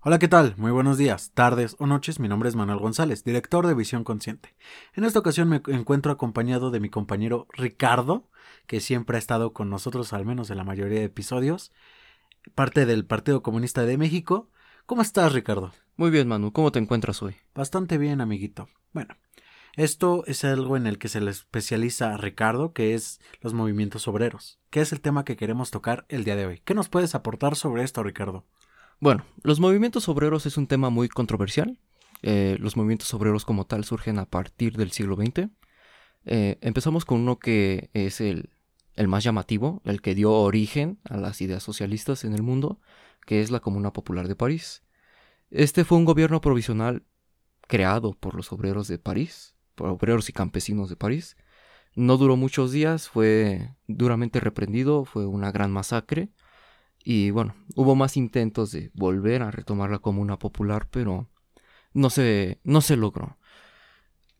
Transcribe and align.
Hola, 0.00 0.20
¿qué 0.20 0.28
tal? 0.28 0.54
Muy 0.56 0.70
buenos 0.70 0.96
días, 0.96 1.32
tardes 1.34 1.74
o 1.80 1.86
noches. 1.88 2.20
Mi 2.20 2.28
nombre 2.28 2.48
es 2.48 2.54
Manuel 2.54 2.78
González, 2.78 3.24
director 3.24 3.66
de 3.66 3.74
Visión 3.74 4.04
Consciente. 4.04 4.54
En 4.94 5.02
esta 5.02 5.18
ocasión 5.18 5.48
me 5.48 5.60
encuentro 5.66 6.12
acompañado 6.12 6.70
de 6.70 6.78
mi 6.78 6.88
compañero 6.88 7.48
Ricardo, 7.52 8.30
que 8.68 8.78
siempre 8.78 9.16
ha 9.16 9.18
estado 9.18 9.52
con 9.52 9.70
nosotros, 9.70 10.12
al 10.12 10.24
menos 10.24 10.50
en 10.50 10.58
la 10.58 10.62
mayoría 10.62 11.00
de 11.00 11.06
episodios, 11.06 11.72
parte 12.54 12.86
del 12.86 13.06
Partido 13.06 13.42
Comunista 13.42 13.82
de 13.82 13.98
México. 13.98 14.48
¿Cómo 14.86 15.02
estás, 15.02 15.32
Ricardo? 15.32 15.72
Muy 15.96 16.10
bien, 16.10 16.28
Manu. 16.28 16.52
¿Cómo 16.52 16.70
te 16.70 16.78
encuentras 16.78 17.20
hoy? 17.20 17.34
Bastante 17.52 17.98
bien, 17.98 18.20
amiguito. 18.20 18.68
Bueno, 18.92 19.16
esto 19.74 20.22
es 20.28 20.44
algo 20.44 20.76
en 20.76 20.86
el 20.86 20.98
que 20.98 21.08
se 21.08 21.20
le 21.20 21.32
especializa 21.32 22.14
a 22.14 22.18
Ricardo, 22.18 22.72
que 22.72 22.94
es 22.94 23.20
los 23.40 23.52
movimientos 23.52 24.06
obreros, 24.06 24.60
que 24.70 24.80
es 24.80 24.92
el 24.92 25.00
tema 25.00 25.24
que 25.24 25.36
queremos 25.36 25.72
tocar 25.72 26.06
el 26.08 26.22
día 26.22 26.36
de 26.36 26.46
hoy. 26.46 26.62
¿Qué 26.64 26.74
nos 26.74 26.88
puedes 26.88 27.16
aportar 27.16 27.56
sobre 27.56 27.82
esto, 27.82 28.04
Ricardo? 28.04 28.46
Bueno, 29.00 29.24
los 29.42 29.60
movimientos 29.60 30.08
obreros 30.08 30.46
es 30.46 30.56
un 30.56 30.66
tema 30.66 30.90
muy 30.90 31.08
controversial. 31.08 31.78
Eh, 32.22 32.56
los 32.58 32.76
movimientos 32.76 33.14
obreros 33.14 33.44
como 33.44 33.64
tal 33.64 33.84
surgen 33.84 34.18
a 34.18 34.26
partir 34.26 34.76
del 34.76 34.90
siglo 34.90 35.14
XX. 35.14 35.50
Eh, 36.24 36.58
empezamos 36.62 37.04
con 37.04 37.20
uno 37.20 37.38
que 37.38 37.90
es 37.92 38.20
el, 38.20 38.50
el 38.96 39.06
más 39.06 39.22
llamativo, 39.22 39.80
el 39.84 40.02
que 40.02 40.16
dio 40.16 40.32
origen 40.32 40.98
a 41.04 41.16
las 41.16 41.40
ideas 41.40 41.62
socialistas 41.62 42.24
en 42.24 42.34
el 42.34 42.42
mundo, 42.42 42.80
que 43.24 43.40
es 43.40 43.52
la 43.52 43.60
Comuna 43.60 43.92
Popular 43.92 44.26
de 44.26 44.34
París. 44.34 44.82
Este 45.50 45.84
fue 45.84 45.96
un 45.96 46.04
gobierno 46.04 46.40
provisional 46.40 47.04
creado 47.68 48.14
por 48.14 48.34
los 48.34 48.52
obreros 48.52 48.88
de 48.88 48.98
París, 48.98 49.54
por 49.76 49.90
obreros 49.90 50.28
y 50.28 50.32
campesinos 50.32 50.90
de 50.90 50.96
París. 50.96 51.36
No 51.94 52.16
duró 52.16 52.36
muchos 52.36 52.72
días, 52.72 53.08
fue 53.08 53.76
duramente 53.86 54.40
reprendido, 54.40 55.04
fue 55.04 55.26
una 55.26 55.52
gran 55.52 55.70
masacre. 55.70 56.30
Y 57.10 57.30
bueno, 57.30 57.54
hubo 57.74 57.94
más 57.94 58.18
intentos 58.18 58.70
de 58.70 58.90
volver 58.92 59.42
a 59.42 59.50
retomar 59.50 59.88
la 59.88 59.98
comuna 59.98 60.38
popular, 60.38 60.88
pero 60.90 61.26
no 61.94 62.10
se, 62.10 62.60
no 62.64 62.82
se 62.82 62.98
logró. 62.98 63.38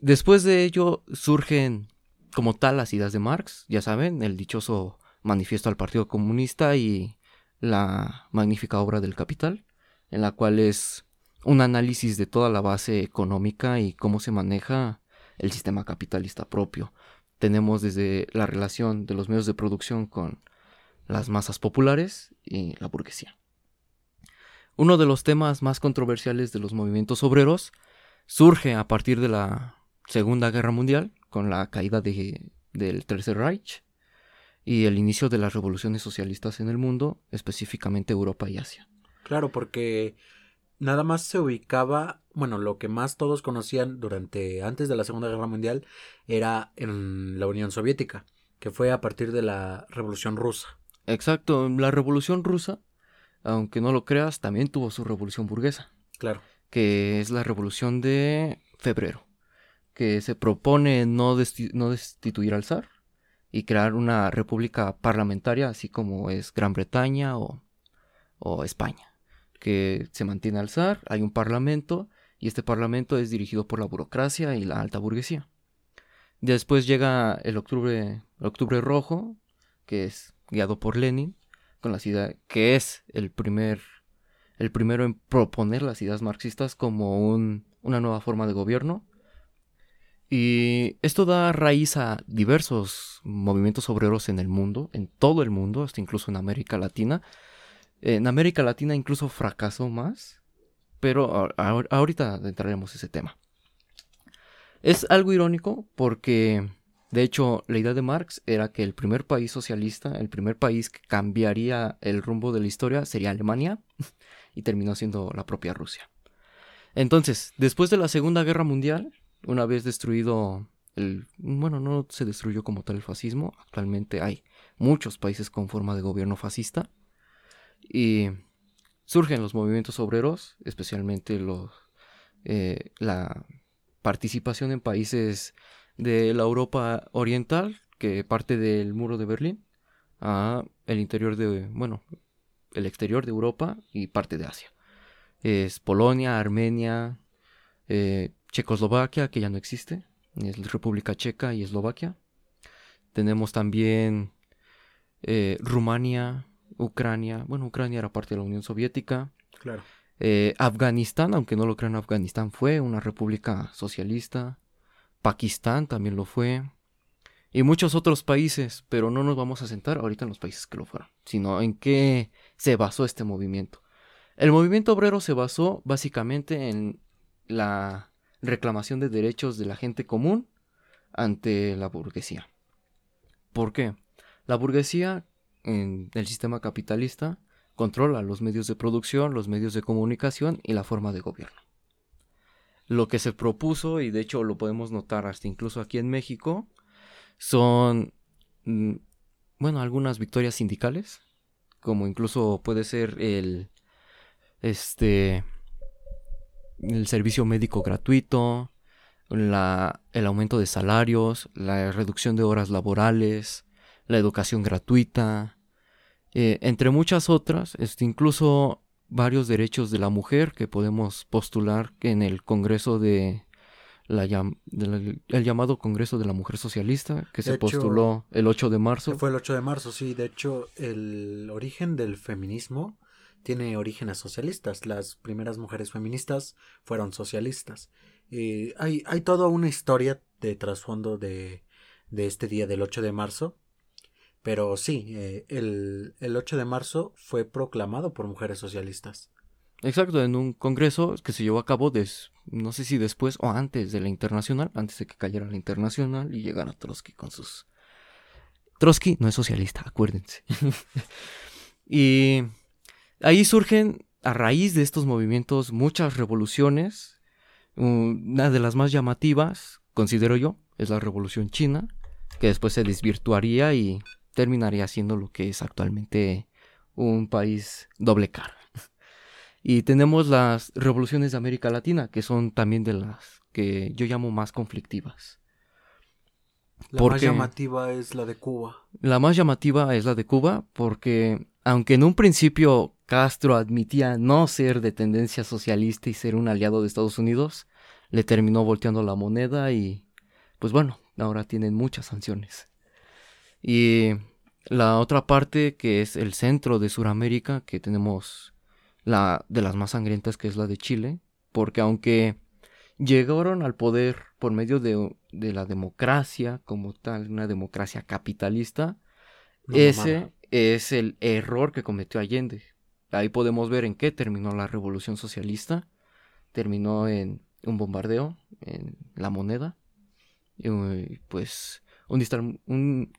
Después 0.00 0.42
de 0.42 0.64
ello 0.64 1.02
surgen 1.10 1.88
como 2.34 2.52
tal 2.52 2.76
las 2.76 2.92
ideas 2.92 3.14
de 3.14 3.20
Marx, 3.20 3.64
ya 3.68 3.80
saben, 3.80 4.22
el 4.22 4.36
dichoso 4.36 4.98
manifiesto 5.22 5.70
al 5.70 5.78
Partido 5.78 6.08
Comunista 6.08 6.76
y 6.76 7.16
la 7.58 8.28
magnífica 8.32 8.80
obra 8.80 9.00
del 9.00 9.14
Capital, 9.14 9.64
en 10.10 10.20
la 10.20 10.32
cual 10.32 10.58
es 10.58 11.06
un 11.46 11.62
análisis 11.62 12.18
de 12.18 12.26
toda 12.26 12.50
la 12.50 12.60
base 12.60 13.00
económica 13.00 13.80
y 13.80 13.94
cómo 13.94 14.20
se 14.20 14.30
maneja 14.30 15.00
el 15.38 15.52
sistema 15.52 15.86
capitalista 15.86 16.50
propio. 16.50 16.92
Tenemos 17.38 17.80
desde 17.80 18.26
la 18.32 18.44
relación 18.44 19.06
de 19.06 19.14
los 19.14 19.30
medios 19.30 19.46
de 19.46 19.54
producción 19.54 20.04
con 20.04 20.42
las 21.08 21.28
masas 21.28 21.58
populares 21.58 22.34
y 22.44 22.76
la 22.78 22.86
burguesía. 22.86 23.36
Uno 24.76 24.96
de 24.96 25.06
los 25.06 25.24
temas 25.24 25.62
más 25.62 25.80
controversiales 25.80 26.52
de 26.52 26.60
los 26.60 26.72
movimientos 26.72 27.24
obreros 27.24 27.72
surge 28.26 28.74
a 28.74 28.86
partir 28.86 29.18
de 29.18 29.28
la 29.28 29.74
Segunda 30.06 30.50
Guerra 30.50 30.70
Mundial, 30.70 31.12
con 31.28 31.50
la 31.50 31.68
caída 31.70 32.00
del 32.00 33.06
Tercer 33.06 33.38
Reich 33.38 33.82
y 34.64 34.84
el 34.84 34.98
inicio 34.98 35.28
de 35.28 35.38
las 35.38 35.54
revoluciones 35.54 36.02
socialistas 36.02 36.60
en 36.60 36.68
el 36.68 36.78
mundo, 36.78 37.20
específicamente 37.30 38.12
Europa 38.12 38.48
y 38.48 38.58
Asia. 38.58 38.86
Claro, 39.22 39.50
porque 39.50 40.16
nada 40.78 41.04
más 41.04 41.22
se 41.22 41.38
ubicaba, 41.38 42.22
bueno, 42.34 42.58
lo 42.58 42.78
que 42.78 42.88
más 42.88 43.16
todos 43.16 43.42
conocían 43.42 43.98
durante 43.98 44.62
antes 44.62 44.88
de 44.88 44.96
la 44.96 45.04
Segunda 45.04 45.28
Guerra 45.28 45.46
Mundial 45.46 45.86
era 46.26 46.72
en 46.76 47.38
la 47.38 47.46
Unión 47.46 47.70
Soviética, 47.70 48.26
que 48.58 48.70
fue 48.70 48.92
a 48.92 49.00
partir 49.00 49.32
de 49.32 49.42
la 49.42 49.86
Revolución 49.88 50.36
Rusa. 50.36 50.78
Exacto, 51.08 51.68
la 51.68 51.90
Revolución 51.90 52.44
Rusa, 52.44 52.80
aunque 53.42 53.80
no 53.80 53.92
lo 53.92 54.04
creas, 54.04 54.40
también 54.40 54.68
tuvo 54.68 54.90
su 54.90 55.04
revolución 55.04 55.46
burguesa. 55.46 55.92
Claro. 56.18 56.40
Que 56.70 57.20
es 57.20 57.30
la 57.30 57.42
Revolución 57.42 58.00
de 58.00 58.60
Febrero, 58.78 59.26
que 59.94 60.20
se 60.20 60.34
propone 60.34 61.06
no, 61.06 61.36
no 61.72 61.90
destituir 61.90 62.54
al 62.54 62.64
zar 62.64 62.88
y 63.50 63.64
crear 63.64 63.94
una 63.94 64.30
república 64.30 64.98
parlamentaria, 64.98 65.68
así 65.68 65.88
como 65.88 66.30
es 66.30 66.52
Gran 66.52 66.72
Bretaña 66.72 67.38
o, 67.38 67.62
o 68.38 68.64
España 68.64 69.08
que 69.58 70.08
se 70.12 70.24
mantiene 70.24 70.58
al 70.58 70.68
zar, 70.68 71.00
hay 71.08 71.22
un 71.22 71.32
parlamento 71.32 72.08
y 72.38 72.48
este 72.48 72.62
parlamento 72.62 73.18
es 73.18 73.30
dirigido 73.30 73.66
por 73.66 73.80
la 73.80 73.86
burocracia 73.86 74.54
y 74.56 74.64
la 74.64 74.80
alta 74.80 74.98
burguesía. 74.98 75.48
Después 76.40 76.86
llega 76.86 77.34
el 77.42 77.56
octubre, 77.56 78.22
octubre 78.40 78.80
rojo, 78.80 79.36
que 79.86 80.04
es 80.04 80.34
guiado 80.50 80.78
por 80.78 80.96
Lenin, 80.96 81.36
con 81.80 81.92
la 81.92 81.98
idea 82.04 82.34
que 82.46 82.76
es 82.76 83.04
el 83.08 83.30
primer 83.30 83.80
el 84.58 84.72
primero 84.72 85.04
en 85.04 85.14
proponer 85.14 85.82
las 85.82 86.02
ideas 86.02 86.20
marxistas 86.20 86.74
como 86.74 87.28
un, 87.28 87.64
una 87.80 88.00
nueva 88.00 88.20
forma 88.20 88.46
de 88.46 88.52
gobierno. 88.52 89.04
Y 90.28 90.98
esto 91.00 91.24
da 91.24 91.52
raíz 91.52 91.96
a 91.96 92.18
diversos 92.26 93.20
movimientos 93.22 93.88
obreros 93.88 94.28
en 94.28 94.40
el 94.40 94.48
mundo, 94.48 94.90
en 94.92 95.06
todo 95.06 95.42
el 95.42 95.50
mundo, 95.50 95.84
hasta 95.84 96.00
incluso 96.00 96.30
en 96.30 96.36
América 96.36 96.76
Latina, 96.76 97.22
en 98.00 98.26
América 98.26 98.62
Latina 98.62 98.94
incluso 98.94 99.28
fracasó 99.28 99.88
más, 99.88 100.40
pero 101.00 101.48
ahorita 101.56 102.40
entraremos 102.44 102.94
ese 102.94 103.08
tema. 103.08 103.38
Es 104.82 105.06
algo 105.08 105.32
irónico 105.32 105.88
porque, 105.94 106.68
de 107.10 107.22
hecho, 107.22 107.64
la 107.68 107.78
idea 107.78 107.94
de 107.94 108.02
Marx 108.02 108.42
era 108.46 108.70
que 108.70 108.82
el 108.82 108.94
primer 108.94 109.26
país 109.26 109.50
socialista, 109.50 110.12
el 110.18 110.28
primer 110.28 110.58
país 110.58 110.90
que 110.90 111.00
cambiaría 111.06 111.96
el 112.00 112.22
rumbo 112.22 112.52
de 112.52 112.60
la 112.60 112.66
historia 112.66 113.06
sería 113.06 113.30
Alemania 113.30 113.78
y 114.54 114.62
terminó 114.62 114.94
siendo 114.94 115.30
la 115.34 115.46
propia 115.46 115.72
Rusia. 115.72 116.10
Entonces, 116.94 117.52
después 117.56 117.90
de 117.90 117.96
la 117.96 118.08
Segunda 118.08 118.44
Guerra 118.44 118.64
Mundial, 118.64 119.12
una 119.46 119.66
vez 119.66 119.84
destruido 119.84 120.68
el... 120.96 121.26
Bueno, 121.38 121.80
no 121.80 122.06
se 122.10 122.24
destruyó 122.24 122.62
como 122.62 122.82
tal 122.82 122.96
el 122.96 123.02
fascismo, 123.02 123.54
actualmente 123.58 124.20
hay 124.20 124.44
muchos 124.76 125.16
países 125.16 125.48
con 125.48 125.68
forma 125.68 125.94
de 125.94 126.02
gobierno 126.02 126.36
fascista, 126.36 126.90
y 127.80 128.30
surgen 129.04 129.40
los 129.40 129.54
movimientos 129.54 130.00
obreros, 130.00 130.56
especialmente 130.64 131.38
los, 131.38 131.70
eh, 132.44 132.92
la 132.98 133.46
participación 134.02 134.72
en 134.72 134.80
países 134.80 135.54
de 135.98 136.32
la 136.32 136.44
Europa 136.44 137.08
Oriental, 137.12 137.80
que 137.98 138.24
parte 138.24 138.56
del 138.56 138.94
muro 138.94 139.18
de 139.18 139.26
Berlín, 139.26 139.64
a 140.20 140.64
el 140.86 140.98
interior 140.98 141.36
de, 141.36 141.68
bueno, 141.68 142.02
el 142.72 142.86
exterior 142.86 143.24
de 143.24 143.30
Europa 143.30 143.76
y 143.92 144.06
parte 144.06 144.38
de 144.38 144.46
Asia. 144.46 144.70
Es 145.42 145.80
Polonia, 145.80 146.38
Armenia, 146.38 147.18
eh, 147.88 148.32
Checoslovaquia, 148.50 149.30
que 149.30 149.40
ya 149.40 149.50
no 149.50 149.58
existe, 149.58 150.04
es 150.36 150.72
República 150.72 151.14
Checa 151.14 151.54
y 151.54 151.62
Eslovaquia. 151.62 152.16
Tenemos 153.12 153.52
también 153.52 154.32
eh, 155.22 155.58
Rumania, 155.60 156.46
Ucrania, 156.76 157.44
bueno, 157.48 157.66
Ucrania 157.66 157.98
era 157.98 158.12
parte 158.12 158.34
de 158.34 158.40
la 158.40 158.46
Unión 158.46 158.62
Soviética. 158.62 159.32
Claro. 159.60 159.82
Eh, 160.20 160.54
Afganistán, 160.58 161.34
aunque 161.34 161.56
no 161.56 161.66
lo 161.66 161.76
crean, 161.76 161.96
Afganistán 161.96 162.50
fue 162.50 162.80
una 162.80 163.00
república 163.00 163.70
socialista. 163.72 164.58
Pakistán 165.22 165.86
también 165.86 166.16
lo 166.16 166.24
fue. 166.24 166.70
Y 167.50 167.62
muchos 167.62 167.94
otros 167.94 168.22
países, 168.22 168.84
pero 168.88 169.10
no 169.10 169.22
nos 169.22 169.36
vamos 169.36 169.62
a 169.62 169.66
sentar 169.66 169.98
ahorita 169.98 170.24
en 170.24 170.28
los 170.28 170.38
países 170.38 170.66
que 170.66 170.76
lo 170.76 170.84
fueron, 170.84 171.08
sino 171.24 171.62
en 171.62 171.74
qué 171.74 172.30
se 172.56 172.76
basó 172.76 173.04
este 173.04 173.24
movimiento. 173.24 173.82
El 174.36 174.52
movimiento 174.52 174.92
obrero 174.92 175.20
se 175.20 175.32
basó 175.32 175.82
básicamente 175.84 176.68
en 176.68 177.00
la 177.46 178.12
reclamación 178.42 179.00
de 179.00 179.08
derechos 179.08 179.58
de 179.58 179.66
la 179.66 179.76
gente 179.76 180.06
común 180.06 180.48
ante 181.12 181.74
la 181.76 181.88
burguesía. 181.88 182.48
¿Por 183.52 183.72
qué? 183.72 183.96
La 184.46 184.56
burguesía 184.56 185.26
en 185.64 186.10
el 186.14 186.26
sistema 186.26 186.60
capitalista 186.60 187.38
controla 187.74 188.22
los 188.22 188.42
medios 188.42 188.66
de 188.66 188.76
producción, 188.76 189.34
los 189.34 189.48
medios 189.48 189.72
de 189.74 189.82
comunicación 189.82 190.60
y 190.62 190.74
la 190.74 190.84
forma 190.84 191.12
de 191.12 191.20
gobierno. 191.20 191.67
Lo 192.88 193.06
que 193.06 193.18
se 193.18 193.32
propuso, 193.32 194.00
y 194.00 194.10
de 194.10 194.20
hecho 194.20 194.42
lo 194.42 194.58
podemos 194.58 194.90
notar 194.90 195.26
hasta 195.26 195.46
incluso 195.46 195.80
aquí 195.80 195.98
en 195.98 196.10
México, 196.10 196.66
son, 197.38 198.12
mm, 198.64 198.96
bueno, 199.60 199.80
algunas 199.80 200.18
victorias 200.18 200.56
sindicales, 200.56 201.20
como 201.80 202.06
incluso 202.06 202.60
puede 202.64 202.84
ser 202.84 203.20
el, 203.20 203.70
este, 204.62 205.44
el 206.80 207.06
servicio 207.06 207.44
médico 207.44 207.82
gratuito, 207.82 208.72
la, 209.28 210.00
el 210.12 210.26
aumento 210.26 210.58
de 210.58 210.66
salarios, 210.66 211.50
la 211.54 211.92
reducción 211.92 212.36
de 212.36 212.42
horas 212.42 212.70
laborales, 212.70 213.66
la 214.06 214.18
educación 214.18 214.62
gratuita, 214.62 215.58
eh, 216.34 216.58
entre 216.62 216.90
muchas 216.90 217.28
otras, 217.28 217.74
este, 217.76 218.04
incluso 218.04 218.82
varios 219.08 219.48
derechos 219.48 219.90
de 219.90 219.98
la 219.98 220.08
mujer 220.08 220.52
que 220.52 220.68
podemos 220.68 221.24
postular 221.24 221.92
en 222.00 222.22
el 222.22 222.42
Congreso 222.42 222.98
de 222.98 223.44
la, 224.06 224.24
el 224.24 225.44
llamado 225.44 225.78
Congreso 225.78 226.18
de 226.18 226.24
la 226.24 226.32
Mujer 226.32 226.56
Socialista, 226.56 227.28
que 227.32 227.42
se 227.42 227.58
postuló 227.58 228.26
el 228.30 228.46
8 228.46 228.70
de 228.70 228.78
marzo. 228.78 229.18
Fue 229.18 229.28
el 229.28 229.36
8 229.36 229.54
de 229.54 229.60
marzo, 229.60 229.92
sí. 229.92 230.14
De 230.14 230.24
hecho, 230.24 230.68
el 230.76 231.50
origen 231.50 231.94
del 231.94 232.16
feminismo 232.16 232.98
tiene 233.42 233.76
orígenes 233.76 234.18
socialistas. 234.18 234.86
Las 234.86 235.16
primeras 235.16 235.58
mujeres 235.58 235.92
feministas 235.92 236.56
fueron 236.84 237.12
socialistas. 237.12 237.90
Eh, 238.30 238.74
hay, 238.78 239.02
hay 239.06 239.20
toda 239.20 239.48
una 239.48 239.68
historia 239.68 240.22
de 240.40 240.56
trasfondo 240.56 241.18
de, 241.18 241.64
de 242.10 242.26
este 242.26 242.48
día 242.48 242.66
del 242.66 242.82
8 242.82 243.02
de 243.02 243.12
marzo. 243.12 243.56
Pero 244.48 244.78
sí, 244.78 245.04
eh, 245.10 245.44
el, 245.50 246.14
el 246.20 246.34
8 246.34 246.56
de 246.56 246.64
marzo 246.64 247.12
fue 247.16 247.44
proclamado 247.44 248.14
por 248.14 248.26
mujeres 248.26 248.58
socialistas. 248.58 249.30
Exacto, 249.82 250.24
en 250.24 250.34
un 250.36 250.54
congreso 250.54 251.16
que 251.22 251.34
se 251.34 251.42
llevó 251.42 251.58
a 251.58 251.66
cabo, 251.66 251.90
des, 251.90 252.30
no 252.46 252.72
sé 252.72 252.84
si 252.84 252.96
después 252.96 253.36
o 253.40 253.50
antes 253.50 253.92
de 253.92 254.00
la 254.00 254.08
internacional, 254.08 254.70
antes 254.72 254.96
de 255.00 255.06
que 255.06 255.18
cayera 255.18 255.44
la 255.44 255.54
internacional 255.54 256.34
y 256.34 256.40
llegara 256.40 256.72
Trotsky 256.72 257.12
con 257.12 257.30
sus... 257.30 257.66
Trotsky 258.78 259.18
no 259.20 259.28
es 259.28 259.34
socialista, 259.34 259.82
acuérdense. 259.84 260.42
y 261.86 262.44
ahí 263.20 263.44
surgen, 263.44 264.06
a 264.22 264.32
raíz 264.32 264.72
de 264.72 264.80
estos 264.80 265.04
movimientos, 265.04 265.72
muchas 265.72 266.16
revoluciones. 266.16 267.20
Una 267.76 268.48
de 268.48 268.60
las 268.60 268.76
más 268.76 268.92
llamativas, 268.92 269.82
considero 269.92 270.36
yo, 270.36 270.56
es 270.78 270.88
la 270.88 271.00
revolución 271.00 271.50
china, 271.50 271.86
que 272.40 272.46
después 272.46 272.72
se 272.72 272.82
desvirtuaría 272.82 273.74
y 273.74 273.98
terminaría 274.38 274.86
siendo 274.86 275.16
lo 275.16 275.32
que 275.32 275.48
es 275.48 275.62
actualmente 275.62 276.46
un 276.94 277.26
país 277.26 277.88
doble 277.98 278.30
cara. 278.30 278.54
Y 279.64 279.82
tenemos 279.82 280.28
las 280.28 280.70
revoluciones 280.76 281.32
de 281.32 281.38
América 281.38 281.70
Latina, 281.70 282.06
que 282.06 282.22
son 282.22 282.52
también 282.52 282.84
de 282.84 282.92
las 282.92 283.40
que 283.50 283.92
yo 283.96 284.06
llamo 284.06 284.30
más 284.30 284.52
conflictivas. 284.52 285.40
La 286.92 287.02
más 287.02 287.20
llamativa 287.20 287.92
es 287.92 288.14
la 288.14 288.26
de 288.26 288.36
Cuba. 288.36 288.76
La 289.00 289.18
más 289.18 289.34
llamativa 289.34 289.92
es 289.96 290.04
la 290.04 290.14
de 290.14 290.24
Cuba 290.24 290.64
porque, 290.72 291.48
aunque 291.64 291.94
en 291.94 292.04
un 292.04 292.14
principio 292.14 292.94
Castro 293.06 293.56
admitía 293.56 294.18
no 294.18 294.46
ser 294.46 294.80
de 294.80 294.92
tendencia 294.92 295.42
socialista 295.42 296.10
y 296.10 296.14
ser 296.14 296.36
un 296.36 296.46
aliado 296.46 296.80
de 296.80 296.86
Estados 296.86 297.18
Unidos, 297.18 297.66
le 298.10 298.22
terminó 298.22 298.62
volteando 298.62 299.02
la 299.02 299.16
moneda 299.16 299.72
y, 299.72 300.06
pues 300.60 300.72
bueno, 300.72 301.00
ahora 301.18 301.42
tienen 301.42 301.74
muchas 301.74 302.06
sanciones. 302.06 302.68
Y 303.62 304.12
la 304.66 304.98
otra 304.98 305.26
parte, 305.26 305.76
que 305.76 306.02
es 306.02 306.16
el 306.16 306.34
centro 306.34 306.78
de 306.78 306.88
Sudamérica, 306.88 307.62
que 307.62 307.80
tenemos 307.80 308.54
la 309.04 309.44
de 309.48 309.62
las 309.62 309.74
más 309.74 309.92
sangrientas 309.92 310.36
que 310.36 310.48
es 310.48 310.56
la 310.56 310.66
de 310.66 310.76
Chile, 310.76 311.20
porque 311.52 311.80
aunque 311.80 312.36
llegaron 312.98 313.62
al 313.62 313.74
poder 313.74 314.16
por 314.38 314.52
medio 314.52 314.80
de, 314.80 315.16
la 315.32 315.64
democracia 315.64 316.60
como 316.64 316.92
tal, 316.92 317.30
una 317.30 317.46
democracia 317.46 318.02
capitalista, 318.02 318.98
ese 319.72 320.32
es 320.50 320.92
el 320.92 321.16
error 321.20 321.72
que 321.72 321.82
cometió 321.82 322.20
Allende. 322.20 322.62
Ahí 323.10 323.28
podemos 323.28 323.70
ver 323.70 323.84
en 323.84 323.94
qué 323.94 324.12
terminó 324.12 324.54
la 324.54 324.66
revolución 324.66 325.16
socialista. 325.16 325.88
Terminó 326.52 327.08
en 327.08 327.42
un 327.64 327.76
bombardeo 327.76 328.36
en 328.60 328.96
la 329.14 329.30
moneda. 329.30 329.76
Y 330.56 330.70
pues 331.28 331.82
un, 332.08 332.60
un, 332.66 333.12